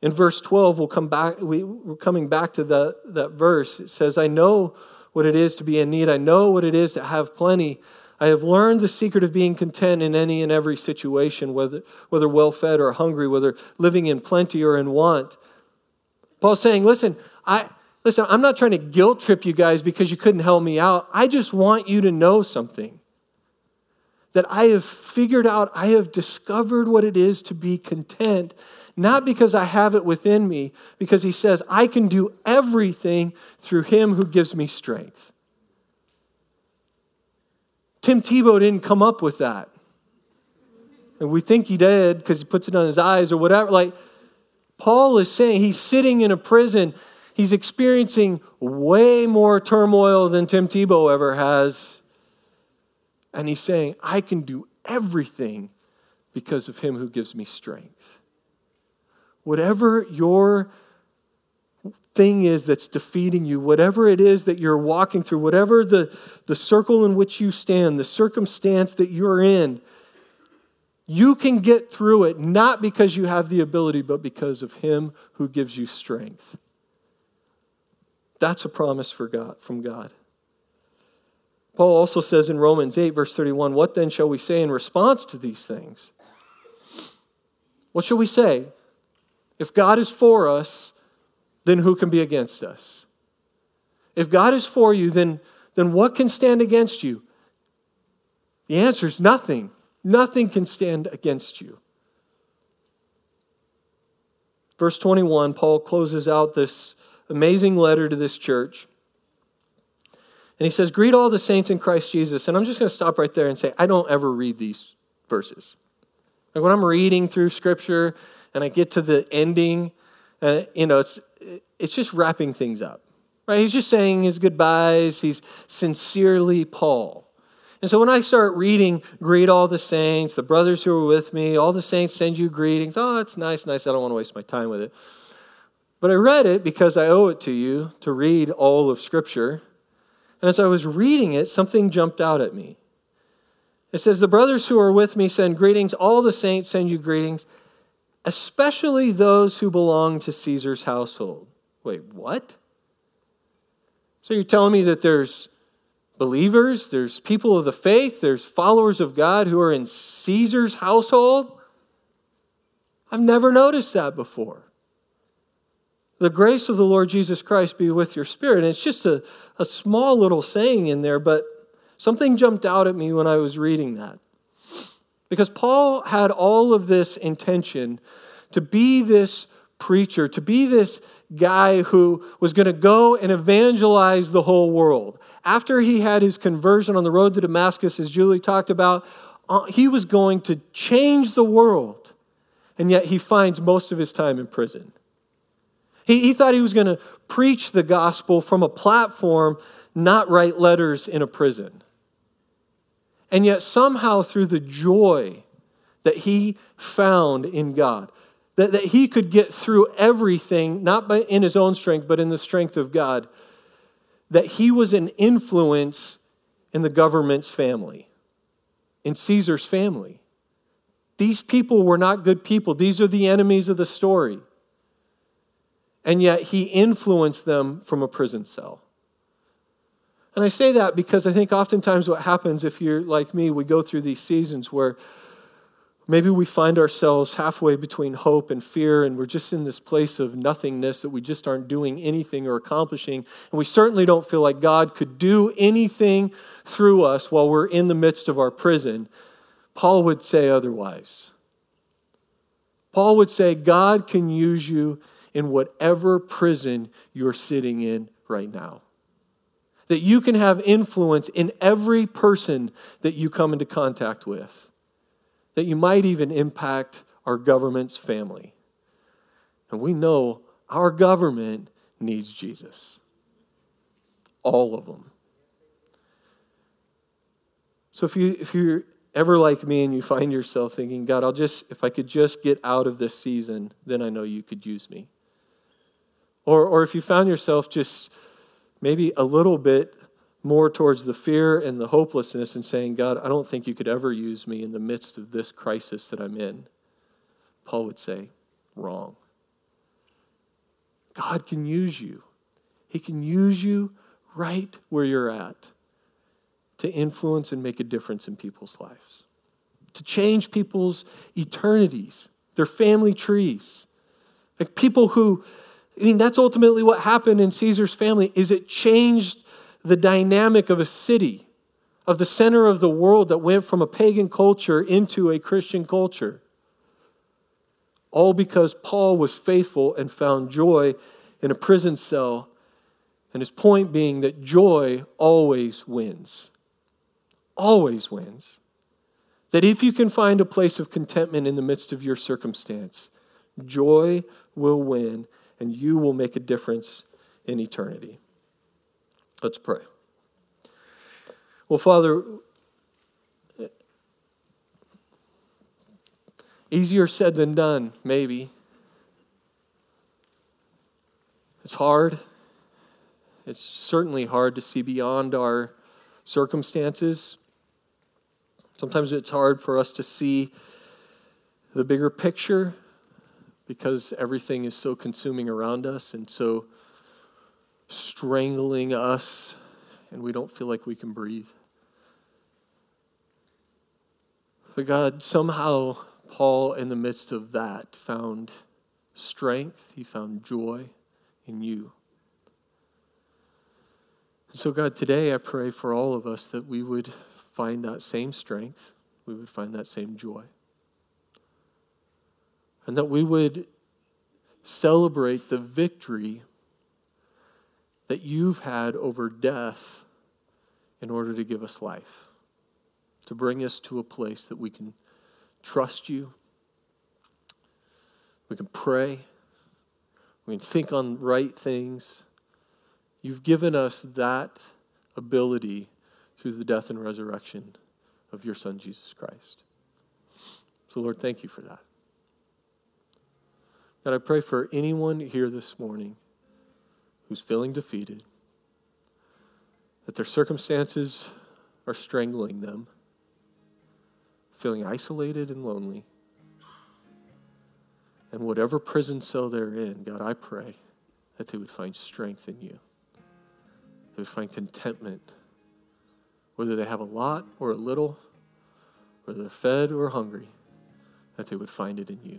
In 0.00 0.12
verse 0.12 0.40
12, 0.40 0.78
we'll 0.78 0.86
come 0.86 1.08
back, 1.08 1.40
we, 1.40 1.64
we're 1.64 1.96
coming 1.96 2.28
back 2.28 2.52
to 2.52 2.62
the, 2.62 2.96
that 3.04 3.32
verse. 3.32 3.80
It 3.80 3.90
says, 3.90 4.16
I 4.16 4.28
know 4.28 4.76
what 5.12 5.26
it 5.26 5.34
is 5.34 5.56
to 5.56 5.64
be 5.64 5.80
in 5.80 5.90
need, 5.90 6.08
I 6.08 6.18
know 6.18 6.50
what 6.52 6.62
it 6.62 6.74
is 6.74 6.92
to 6.92 7.02
have 7.02 7.34
plenty. 7.34 7.80
I 8.20 8.28
have 8.28 8.42
learned 8.42 8.80
the 8.80 8.88
secret 8.88 9.24
of 9.24 9.32
being 9.32 9.54
content 9.54 10.02
in 10.02 10.14
any 10.14 10.42
and 10.42 10.52
every 10.52 10.76
situation, 10.76 11.52
whether, 11.52 11.82
whether 12.08 12.28
well 12.28 12.52
fed 12.52 12.80
or 12.80 12.92
hungry, 12.92 13.26
whether 13.28 13.56
living 13.76 14.06
in 14.06 14.20
plenty 14.20 14.62
or 14.62 14.76
in 14.76 14.90
want. 14.90 15.36
Paul's 16.40 16.60
saying, 16.60 16.84
listen, 16.84 17.16
I, 17.44 17.68
listen, 18.04 18.24
I'm 18.28 18.40
not 18.40 18.56
trying 18.56 18.70
to 18.70 18.78
guilt 18.78 19.20
trip 19.20 19.44
you 19.44 19.52
guys 19.52 19.82
because 19.82 20.10
you 20.10 20.16
couldn't 20.16 20.40
help 20.40 20.62
me 20.62 20.78
out. 20.78 21.08
I 21.12 21.26
just 21.26 21.52
want 21.52 21.88
you 21.88 22.00
to 22.02 22.12
know 22.12 22.40
something 22.42 23.00
that 24.36 24.44
I 24.50 24.64
have 24.64 24.84
figured 24.84 25.46
out, 25.46 25.70
I 25.74 25.86
have 25.86 26.12
discovered 26.12 26.88
what 26.88 27.04
it 27.04 27.16
is 27.16 27.40
to 27.40 27.54
be 27.54 27.78
content, 27.78 28.52
not 28.94 29.24
because 29.24 29.54
I 29.54 29.64
have 29.64 29.94
it 29.94 30.04
within 30.04 30.46
me, 30.46 30.74
because 30.98 31.22
he 31.22 31.32
says, 31.32 31.62
I 31.70 31.86
can 31.86 32.06
do 32.06 32.28
everything 32.44 33.32
through 33.58 33.84
him 33.84 34.12
who 34.12 34.26
gives 34.26 34.54
me 34.54 34.66
strength. 34.66 35.32
Tim 38.02 38.20
Tebow 38.20 38.60
didn't 38.60 38.82
come 38.82 39.02
up 39.02 39.22
with 39.22 39.38
that. 39.38 39.70
And 41.18 41.30
we 41.30 41.40
think 41.40 41.68
he 41.68 41.78
did 41.78 42.18
because 42.18 42.40
he 42.40 42.44
puts 42.44 42.68
it 42.68 42.74
on 42.74 42.86
his 42.86 42.98
eyes 42.98 43.32
or 43.32 43.38
whatever. 43.38 43.70
Like, 43.70 43.94
Paul 44.76 45.16
is 45.16 45.32
saying 45.32 45.62
he's 45.62 45.80
sitting 45.80 46.20
in 46.20 46.30
a 46.30 46.36
prison. 46.36 46.92
He's 47.32 47.54
experiencing 47.54 48.42
way 48.60 49.26
more 49.26 49.60
turmoil 49.60 50.28
than 50.28 50.46
Tim 50.46 50.68
Tebow 50.68 51.10
ever 51.10 51.36
has. 51.36 52.02
And 53.36 53.48
he's 53.48 53.60
saying, 53.60 53.96
I 54.02 54.22
can 54.22 54.40
do 54.40 54.66
everything 54.86 55.68
because 56.32 56.68
of 56.68 56.78
him 56.78 56.96
who 56.96 57.10
gives 57.10 57.34
me 57.34 57.44
strength. 57.44 58.18
Whatever 59.44 60.06
your 60.10 60.70
thing 62.14 62.44
is 62.44 62.64
that's 62.64 62.88
defeating 62.88 63.44
you, 63.44 63.60
whatever 63.60 64.08
it 64.08 64.22
is 64.22 64.46
that 64.46 64.58
you're 64.58 64.78
walking 64.78 65.22
through, 65.22 65.38
whatever 65.38 65.84
the, 65.84 66.18
the 66.46 66.56
circle 66.56 67.04
in 67.04 67.14
which 67.14 67.38
you 67.38 67.50
stand, 67.50 67.98
the 67.98 68.04
circumstance 68.04 68.94
that 68.94 69.10
you're 69.10 69.42
in, 69.42 69.82
you 71.06 71.34
can 71.34 71.58
get 71.58 71.92
through 71.92 72.24
it 72.24 72.38
not 72.40 72.80
because 72.80 73.18
you 73.18 73.26
have 73.26 73.50
the 73.50 73.60
ability, 73.60 74.00
but 74.00 74.22
because 74.22 74.62
of 74.62 74.76
Him 74.76 75.12
who 75.34 75.46
gives 75.46 75.76
you 75.76 75.84
strength. 75.84 76.56
That's 78.40 78.64
a 78.64 78.68
promise 78.70 79.12
for 79.12 79.28
God, 79.28 79.60
from 79.60 79.82
God. 79.82 80.10
Paul 81.76 81.94
also 81.94 82.20
says 82.20 82.48
in 82.48 82.58
Romans 82.58 82.96
8, 82.96 83.10
verse 83.10 83.36
31, 83.36 83.74
What 83.74 83.94
then 83.94 84.08
shall 84.08 84.28
we 84.28 84.38
say 84.38 84.62
in 84.62 84.70
response 84.70 85.24
to 85.26 85.38
these 85.38 85.66
things? 85.66 86.10
What 87.92 88.04
shall 88.04 88.16
we 88.16 88.26
say? 88.26 88.68
If 89.58 89.72
God 89.72 89.98
is 89.98 90.10
for 90.10 90.48
us, 90.48 90.94
then 91.64 91.78
who 91.78 91.94
can 91.94 92.08
be 92.08 92.20
against 92.20 92.62
us? 92.62 93.06
If 94.14 94.30
God 94.30 94.54
is 94.54 94.66
for 94.66 94.94
you, 94.94 95.10
then, 95.10 95.40
then 95.74 95.92
what 95.92 96.14
can 96.14 96.28
stand 96.28 96.62
against 96.62 97.02
you? 97.02 97.22
The 98.68 98.78
answer 98.78 99.06
is 99.06 99.20
nothing. 99.20 99.70
Nothing 100.02 100.48
can 100.48 100.64
stand 100.64 101.08
against 101.08 101.60
you. 101.60 101.78
Verse 104.78 104.98
21, 104.98 105.54
Paul 105.54 105.80
closes 105.80 106.26
out 106.28 106.54
this 106.54 106.94
amazing 107.28 107.76
letter 107.76 108.08
to 108.08 108.16
this 108.16 108.38
church. 108.38 108.86
And 110.58 110.64
he 110.64 110.70
says, 110.70 110.90
Greet 110.90 111.14
all 111.14 111.30
the 111.30 111.38
saints 111.38 111.70
in 111.70 111.78
Christ 111.78 112.12
Jesus. 112.12 112.48
And 112.48 112.56
I'm 112.56 112.64
just 112.64 112.78
going 112.78 112.88
to 112.88 112.94
stop 112.94 113.18
right 113.18 113.32
there 113.32 113.46
and 113.46 113.58
say, 113.58 113.72
I 113.78 113.86
don't 113.86 114.10
ever 114.10 114.32
read 114.32 114.58
these 114.58 114.94
verses. 115.28 115.76
Like 116.54 116.62
when 116.62 116.72
I'm 116.72 116.84
reading 116.84 117.28
through 117.28 117.50
scripture 117.50 118.14
and 118.54 118.64
I 118.64 118.68
get 118.68 118.90
to 118.92 119.02
the 119.02 119.28
ending, 119.30 119.92
and 120.40 120.66
you 120.74 120.86
know, 120.86 121.00
it's 121.00 121.20
it's 121.78 121.94
just 121.94 122.12
wrapping 122.12 122.54
things 122.54 122.80
up. 122.80 123.02
Right? 123.46 123.58
He's 123.58 123.72
just 123.72 123.88
saying 123.88 124.22
his 124.22 124.38
goodbyes. 124.38 125.20
He's 125.20 125.42
sincerely 125.66 126.64
Paul. 126.64 127.26
And 127.82 127.90
so 127.90 128.00
when 128.00 128.08
I 128.08 128.22
start 128.22 128.54
reading, 128.54 129.02
greet 129.22 129.48
all 129.48 129.68
the 129.68 129.78
saints, 129.78 130.34
the 130.34 130.42
brothers 130.42 130.84
who 130.84 131.04
are 131.04 131.06
with 131.06 131.34
me, 131.34 131.56
all 131.56 131.72
the 131.72 131.82
saints 131.82 132.14
send 132.14 132.38
you 132.38 132.48
greetings. 132.48 132.94
Oh, 132.96 133.18
it's 133.18 133.36
nice, 133.36 133.66
nice. 133.66 133.86
I 133.86 133.92
don't 133.92 134.00
want 134.00 134.12
to 134.12 134.16
waste 134.16 134.34
my 134.34 134.42
time 134.42 134.70
with 134.70 134.80
it. 134.80 134.94
But 136.00 136.10
I 136.10 136.14
read 136.14 136.46
it 136.46 136.64
because 136.64 136.96
I 136.96 137.06
owe 137.06 137.28
it 137.28 137.40
to 137.42 137.52
you 137.52 137.92
to 138.00 138.12
read 138.12 138.50
all 138.50 138.90
of 138.90 139.00
Scripture. 139.00 139.62
And 140.40 140.48
as 140.48 140.58
I 140.58 140.66
was 140.66 140.86
reading 140.86 141.32
it, 141.32 141.48
something 141.48 141.90
jumped 141.90 142.20
out 142.20 142.40
at 142.40 142.54
me. 142.54 142.76
It 143.92 143.98
says, 143.98 144.20
The 144.20 144.28
brothers 144.28 144.68
who 144.68 144.78
are 144.78 144.92
with 144.92 145.16
me 145.16 145.28
send 145.28 145.56
greetings. 145.56 145.94
All 145.94 146.22
the 146.22 146.32
saints 146.32 146.70
send 146.70 146.90
you 146.90 146.98
greetings, 146.98 147.46
especially 148.24 149.12
those 149.12 149.60
who 149.60 149.70
belong 149.70 150.18
to 150.20 150.32
Caesar's 150.32 150.84
household. 150.84 151.46
Wait, 151.82 152.12
what? 152.12 152.56
So 154.22 154.34
you're 154.34 154.42
telling 154.42 154.72
me 154.72 154.82
that 154.82 155.02
there's 155.02 155.48
believers, 156.18 156.90
there's 156.90 157.20
people 157.20 157.56
of 157.56 157.64
the 157.64 157.72
faith, 157.72 158.20
there's 158.20 158.44
followers 158.44 159.00
of 159.00 159.14
God 159.14 159.46
who 159.46 159.60
are 159.60 159.72
in 159.72 159.86
Caesar's 159.86 160.76
household. 160.76 161.58
I've 163.10 163.20
never 163.20 163.52
noticed 163.52 163.94
that 163.94 164.16
before. 164.16 164.65
The 166.18 166.30
grace 166.30 166.68
of 166.68 166.76
the 166.76 166.84
Lord 166.84 167.08
Jesus 167.08 167.42
Christ 167.42 167.78
be 167.78 167.90
with 167.90 168.16
your 168.16 168.24
spirit. 168.24 168.58
And 168.58 168.66
it's 168.66 168.82
just 168.82 169.04
a, 169.04 169.22
a 169.58 169.64
small 169.64 170.18
little 170.18 170.42
saying 170.42 170.86
in 170.86 171.02
there, 171.02 171.18
but 171.18 171.44
something 171.98 172.36
jumped 172.36 172.64
out 172.64 172.86
at 172.86 172.94
me 172.94 173.12
when 173.12 173.26
I 173.26 173.36
was 173.36 173.58
reading 173.58 173.96
that. 173.96 174.18
Because 175.28 175.50
Paul 175.50 176.02
had 176.04 176.30
all 176.30 176.72
of 176.72 176.86
this 176.86 177.16
intention 177.16 178.00
to 178.52 178.60
be 178.60 179.02
this 179.02 179.48
preacher, 179.78 180.26
to 180.28 180.40
be 180.40 180.66
this 180.66 181.00
guy 181.34 181.82
who 181.82 182.24
was 182.40 182.52
going 182.52 182.66
to 182.66 182.72
go 182.72 183.16
and 183.16 183.30
evangelize 183.30 184.32
the 184.32 184.42
whole 184.42 184.70
world. 184.70 185.18
After 185.44 185.80
he 185.80 186.00
had 186.00 186.22
his 186.22 186.38
conversion 186.38 186.96
on 186.96 187.04
the 187.04 187.10
road 187.10 187.34
to 187.34 187.40
Damascus, 187.40 188.00
as 188.00 188.10
Julie 188.10 188.38
talked 188.38 188.70
about, 188.70 189.06
uh, 189.48 189.64
he 189.64 189.88
was 189.88 190.04
going 190.04 190.40
to 190.42 190.56
change 190.72 191.34
the 191.34 191.44
world. 191.44 192.14
And 192.78 192.90
yet 192.90 193.06
he 193.06 193.18
finds 193.18 193.60
most 193.60 193.92
of 193.92 193.98
his 193.98 194.12
time 194.12 194.38
in 194.38 194.46
prison. 194.46 194.92
He, 196.06 196.20
he 196.20 196.32
thought 196.32 196.54
he 196.54 196.62
was 196.62 196.72
going 196.72 196.86
to 196.86 196.98
preach 197.28 197.72
the 197.72 197.82
gospel 197.82 198.40
from 198.40 198.62
a 198.62 198.68
platform, 198.68 199.58
not 199.94 200.30
write 200.30 200.58
letters 200.58 201.08
in 201.08 201.20
a 201.20 201.26
prison. 201.26 201.82
And 203.30 203.44
yet, 203.44 203.60
somehow, 203.60 204.22
through 204.22 204.46
the 204.46 204.60
joy 204.60 205.42
that 206.04 206.18
he 206.18 206.56
found 206.76 207.44
in 207.44 207.74
God, 207.74 208.10
that, 208.54 208.70
that 208.70 208.84
he 208.84 209.08
could 209.08 209.30
get 209.30 209.52
through 209.52 209.92
everything, 209.98 210.84
not 210.84 211.08
by, 211.08 211.22
in 211.22 211.42
his 211.42 211.56
own 211.56 211.74
strength, 211.74 212.06
but 212.06 212.20
in 212.20 212.30
the 212.30 212.38
strength 212.38 212.76
of 212.76 212.92
God, 212.92 213.26
that 214.30 214.46
he 214.46 214.70
was 214.70 214.94
an 214.94 215.08
influence 215.18 216.18
in 216.72 216.82
the 216.82 216.88
government's 216.88 217.50
family, 217.50 218.08
in 219.02 219.16
Caesar's 219.16 219.66
family. 219.66 220.20
These 221.18 221.42
people 221.42 221.82
were 221.82 221.98
not 221.98 222.22
good 222.22 222.44
people, 222.44 222.74
these 222.76 223.00
are 223.00 223.08
the 223.08 223.26
enemies 223.26 223.68
of 223.68 223.76
the 223.76 223.86
story. 223.86 224.38
And 226.06 226.22
yet 226.22 226.40
he 226.40 226.62
influenced 226.64 227.44
them 227.44 227.80
from 227.80 228.02
a 228.02 228.08
prison 228.08 228.46
cell. 228.46 228.80
And 230.34 230.44
I 230.44 230.48
say 230.48 230.72
that 230.72 230.96
because 230.96 231.26
I 231.26 231.32
think 231.32 231.52
oftentimes 231.52 232.08
what 232.08 232.22
happens 232.22 232.64
if 232.64 232.80
you're 232.80 233.02
like 233.02 233.34
me, 233.34 233.50
we 233.50 233.64
go 233.64 233.82
through 233.82 234.02
these 234.02 234.20
seasons 234.20 234.72
where 234.72 234.96
Maybe 236.08 236.30
we 236.30 236.44
find 236.44 236.78
ourselves 236.78 237.34
halfway 237.34 237.74
between 237.74 238.14
hope 238.14 238.50
and 238.52 238.62
fear, 238.62 239.02
and 239.02 239.18
we're 239.18 239.26
just 239.26 239.52
in 239.52 239.64
this 239.64 239.80
place 239.80 240.20
of 240.20 240.36
nothingness 240.36 241.02
that 241.02 241.08
we 241.08 241.20
just 241.20 241.48
aren't 241.48 241.66
doing 241.66 242.00
anything 242.00 242.46
or 242.46 242.54
accomplishing. 242.54 243.26
And 243.50 243.58
we 243.58 243.64
certainly 243.64 244.06
don't 244.06 244.26
feel 244.26 244.40
like 244.40 244.60
God 244.60 244.94
could 244.94 245.18
do 245.18 245.52
anything 245.58 246.32
through 246.64 247.02
us 247.02 247.32
while 247.32 247.50
we're 247.50 247.66
in 247.66 247.88
the 247.88 247.94
midst 247.94 248.28
of 248.28 248.38
our 248.38 248.52
prison. 248.52 249.08
Paul 249.74 250.04
would 250.04 250.22
say 250.22 250.48
otherwise. 250.48 251.32
Paul 252.92 253.16
would 253.16 253.28
say, 253.28 253.56
God 253.56 254.06
can 254.06 254.30
use 254.30 254.70
you 254.70 255.00
in 255.36 255.50
whatever 255.50 256.18
prison 256.18 256.88
you're 257.12 257.34
sitting 257.34 257.80
in 257.80 258.08
right 258.26 258.52
now. 258.52 258.80
That 259.88 260.00
you 260.00 260.22
can 260.22 260.34
have 260.34 260.62
influence 260.62 261.28
in 261.28 261.52
every 261.60 262.06
person 262.06 262.70
that 263.02 263.12
you 263.14 263.28
come 263.28 263.52
into 263.52 263.66
contact 263.66 264.26
with 264.26 264.70
that 265.54 265.64
you 265.64 265.76
might 265.76 266.06
even 266.06 266.30
impact 266.30 267.02
our 267.26 267.36
government's 267.36 267.98
family. 267.98 268.54
And 269.70 269.80
we 269.80 269.92
know 269.92 270.40
our 270.70 270.90
government 270.90 271.70
needs 272.00 272.32
Jesus. 272.32 272.98
All 274.42 274.74
of 274.74 274.86
them. 274.86 275.10
So 277.92 278.06
if 278.06 278.16
you 278.16 278.36
if 278.40 278.54
you're 278.54 278.84
ever 279.14 279.36
like 279.36 279.64
me 279.64 279.84
and 279.84 279.94
you 279.94 280.00
find 280.00 280.32
yourself 280.32 280.72
thinking, 280.74 281.04
God, 281.04 281.24
I'll 281.24 281.32
just 281.32 281.70
if 281.70 281.84
I 281.84 281.90
could 281.90 282.06
just 282.06 282.42
get 282.42 282.58
out 282.64 282.86
of 282.86 282.98
this 282.98 283.18
season, 283.18 283.72
then 283.84 284.00
I 284.00 284.08
know 284.08 284.22
you 284.22 284.42
could 284.42 284.64
use 284.64 284.88
me. 284.88 285.08
Or, 286.46 286.64
or 286.64 286.82
if 286.82 286.94
you 286.94 287.00
found 287.02 287.28
yourself 287.28 287.68
just 287.68 288.14
maybe 288.80 289.12
a 289.16 289.24
little 289.24 289.58
bit 289.58 289.94
more 290.42 290.70
towards 290.70 291.04
the 291.04 291.12
fear 291.12 291.58
and 291.58 291.80
the 291.80 291.88
hopelessness 291.88 292.54
and 292.54 292.64
saying, 292.64 292.94
God, 292.94 293.18
I 293.18 293.28
don't 293.28 293.46
think 293.46 293.66
you 293.66 293.74
could 293.74 293.88
ever 293.88 294.12
use 294.12 294.46
me 294.46 294.62
in 294.62 294.72
the 294.72 294.78
midst 294.78 295.18
of 295.18 295.32
this 295.32 295.50
crisis 295.50 296.08
that 296.10 296.20
I'm 296.20 296.36
in, 296.40 296.68
Paul 297.64 297.84
would 297.86 297.98
say, 297.98 298.28
wrong. 298.76 299.16
God 301.14 301.46
can 301.46 301.66
use 301.66 302.00
you. 302.00 302.22
He 302.88 303.00
can 303.00 303.22
use 303.22 303.64
you 303.64 303.92
right 304.36 304.78
where 304.88 305.04
you're 305.04 305.30
at 305.30 305.70
to 306.78 306.92
influence 306.92 307.50
and 307.52 307.62
make 307.62 307.80
a 307.80 307.84
difference 307.84 308.28
in 308.28 308.36
people's 308.36 308.78
lives, 308.78 309.24
to 309.94 310.04
change 310.04 310.50
people's 310.50 311.04
eternities, 311.34 312.28
their 312.54 312.66
family 312.66 313.14
trees. 313.14 313.86
Like 314.60 314.76
people 314.76 315.08
who, 315.08 315.44
I 315.98 316.04
mean, 316.04 316.18
that's 316.18 316.38
ultimately 316.38 316.82
what 316.82 317.00
happened 317.00 317.40
in 317.40 317.50
Caesar's 317.50 317.94
family, 317.94 318.32
is 318.34 318.50
it 318.50 318.68
changed 318.68 319.46
the 319.82 319.96
dynamic 319.96 320.68
of 320.68 320.78
a 320.78 320.84
city, 320.84 321.46
of 322.06 322.18
the 322.18 322.26
center 322.26 322.66
of 322.66 322.80
the 322.80 322.90
world 322.90 323.28
that 323.28 323.38
went 323.38 323.64
from 323.64 323.80
a 323.80 323.86
pagan 323.86 324.28
culture 324.28 324.80
into 324.80 325.30
a 325.30 325.38
Christian 325.38 325.84
culture. 325.86 326.42
All 328.10 328.34
because 328.34 328.74
Paul 328.74 329.16
was 329.16 329.36
faithful 329.36 329.94
and 329.96 330.10
found 330.10 330.50
joy 330.50 330.94
in 331.40 331.50
a 331.50 331.54
prison 331.54 331.96
cell. 331.96 332.48
And 333.32 333.40
his 333.40 333.50
point 333.50 333.92
being 333.92 334.22
that 334.22 334.42
joy 334.42 335.04
always 335.18 335.86
wins. 335.86 336.50
Always 337.56 338.10
wins. 338.10 338.60
That 339.50 339.64
if 339.64 339.82
you 339.82 339.92
can 339.92 340.08
find 340.08 340.40
a 340.40 340.46
place 340.46 340.80
of 340.80 340.90
contentment 340.90 341.46
in 341.46 341.56
the 341.56 341.62
midst 341.62 341.92
of 341.92 342.02
your 342.02 342.16
circumstance, 342.16 343.10
joy 343.64 344.24
will 344.54 344.82
win 344.82 345.26
and 345.58 345.74
you 345.74 345.98
will 345.98 346.12
make 346.12 346.36
a 346.36 346.40
difference 346.40 347.04
in 347.44 347.60
eternity. 347.60 348.18
Let's 349.42 349.58
pray. 349.58 349.80
Well, 351.68 351.78
Father, 351.78 352.22
easier 356.70 357.06
said 357.06 357.34
than 357.34 357.54
done, 357.54 357.92
maybe. 358.04 358.50
It's 361.64 361.74
hard. 361.74 362.18
It's 363.46 363.60
certainly 363.60 364.26
hard 364.26 364.54
to 364.54 364.60
see 364.60 364.82
beyond 364.82 365.34
our 365.34 365.72
circumstances. 366.24 367.38
Sometimes 368.76 369.12
it's 369.12 369.30
hard 369.30 369.60
for 369.60 369.78
us 369.78 369.92
to 369.92 370.02
see 370.02 370.52
the 371.74 371.84
bigger 371.84 372.10
picture 372.10 372.74
because 373.66 374.12
everything 374.18 374.64
is 374.64 374.74
so 374.74 374.94
consuming 374.94 375.48
around 375.48 375.86
us 375.86 376.14
and 376.14 376.30
so 376.30 376.66
strangling 377.88 378.92
us, 378.92 379.56
and 380.10 380.22
we 380.22 380.32
don't 380.32 380.50
feel 380.50 380.66
like 380.66 380.86
we 380.86 380.94
can 380.94 381.12
breathe. 381.12 381.48
But 384.74 384.86
God, 384.86 385.22
somehow, 385.22 385.96
Paul, 386.30 386.74
in 386.74 386.90
the 386.90 386.96
midst 386.96 387.32
of 387.32 387.52
that, 387.52 387.96
found 387.96 388.50
strength, 389.14 389.92
he 389.96 390.04
found 390.04 390.44
joy 390.44 390.90
in 391.46 391.62
you. 391.62 391.92
And 394.50 394.60
so, 394.60 394.72
God, 394.72 394.94
today 394.96 395.32
I 395.34 395.38
pray 395.38 395.70
for 395.70 395.94
all 395.94 396.14
of 396.14 396.26
us 396.26 396.46
that 396.48 396.66
we 396.66 396.82
would 396.82 397.08
find 397.08 397.84
that 397.84 398.02
same 398.02 398.32
strength, 398.32 398.92
we 399.24 399.34
would 399.34 399.48
find 399.48 399.74
that 399.74 399.86
same 399.86 400.16
joy, 400.16 400.44
and 402.86 402.96
that 402.96 403.06
we 403.06 403.22
would 403.22 403.66
celebrate 404.62 405.48
the 405.48 405.58
victory 405.58 406.42
that 408.08 408.22
you've 408.22 408.60
had 408.60 408.94
over 408.94 409.28
death 409.28 410.04
in 411.00 411.10
order 411.10 411.34
to 411.34 411.44
give 411.44 411.62
us 411.62 411.82
life, 411.82 412.26
to 413.26 413.34
bring 413.34 413.64
us 413.64 413.80
to 413.80 413.98
a 413.98 414.04
place 414.04 414.46
that 414.46 414.56
we 414.56 414.70
can 414.70 414.94
trust 415.62 416.08
you, 416.08 416.32
we 418.48 418.56
can 418.56 418.66
pray, 418.66 419.18
we 420.46 420.56
can 420.56 420.64
think 420.64 420.92
on 420.92 421.18
right 421.18 421.58
things. 421.58 422.22
You've 423.22 423.42
given 423.42 423.74
us 423.74 424.02
that 424.02 424.62
ability 425.16 425.88
through 426.38 426.52
the 426.52 426.64
death 426.64 426.90
and 426.90 427.02
resurrection 427.02 427.74
of 428.32 428.44
your 428.44 428.54
Son, 428.54 428.78
Jesus 428.78 429.12
Christ. 429.12 429.62
So, 430.88 431.00
Lord, 431.00 431.18
thank 431.18 431.42
you 431.42 431.48
for 431.48 431.62
that. 431.62 431.80
God, 434.06 434.14
I 434.14 434.18
pray 434.18 434.40
for 434.40 434.68
anyone 434.72 435.18
here 435.18 435.50
this 435.50 435.80
morning 435.80 436.14
who's 437.28 437.40
feeling 437.40 437.72
defeated, 437.72 438.22
that 440.04 440.14
their 440.14 440.24
circumstances 440.24 441.30
are 441.88 441.92
strangling 441.92 442.60
them, 442.60 442.86
feeling 444.52 444.86
isolated 444.86 445.50
and 445.50 445.66
lonely. 445.66 446.04
And 448.30 448.42
whatever 448.42 448.78
prison 448.78 449.20
cell 449.20 449.48
they're 449.48 449.74
in, 449.74 450.04
God, 450.04 450.22
I 450.22 450.34
pray 450.34 450.76
that 451.36 451.48
they 451.48 451.58
would 451.58 451.68
find 451.68 451.96
strength 451.96 452.48
in 452.48 452.60
you. 452.60 452.78
They 454.14 454.18
would 454.18 454.28
find 454.28 454.52
contentment, 454.52 455.32
whether 456.54 456.76
they 456.76 456.84
have 456.84 457.00
a 457.00 457.02
lot 457.02 457.48
or 457.58 457.72
a 457.72 457.76
little, 457.76 458.20
whether 459.24 459.40
they're 459.40 459.50
fed 459.50 459.90
or 459.90 460.10
hungry, 460.10 460.46
that 461.34 461.48
they 461.48 461.56
would 461.56 461.70
find 461.70 461.98
it 461.98 462.08
in 462.08 462.20
you. 462.22 462.38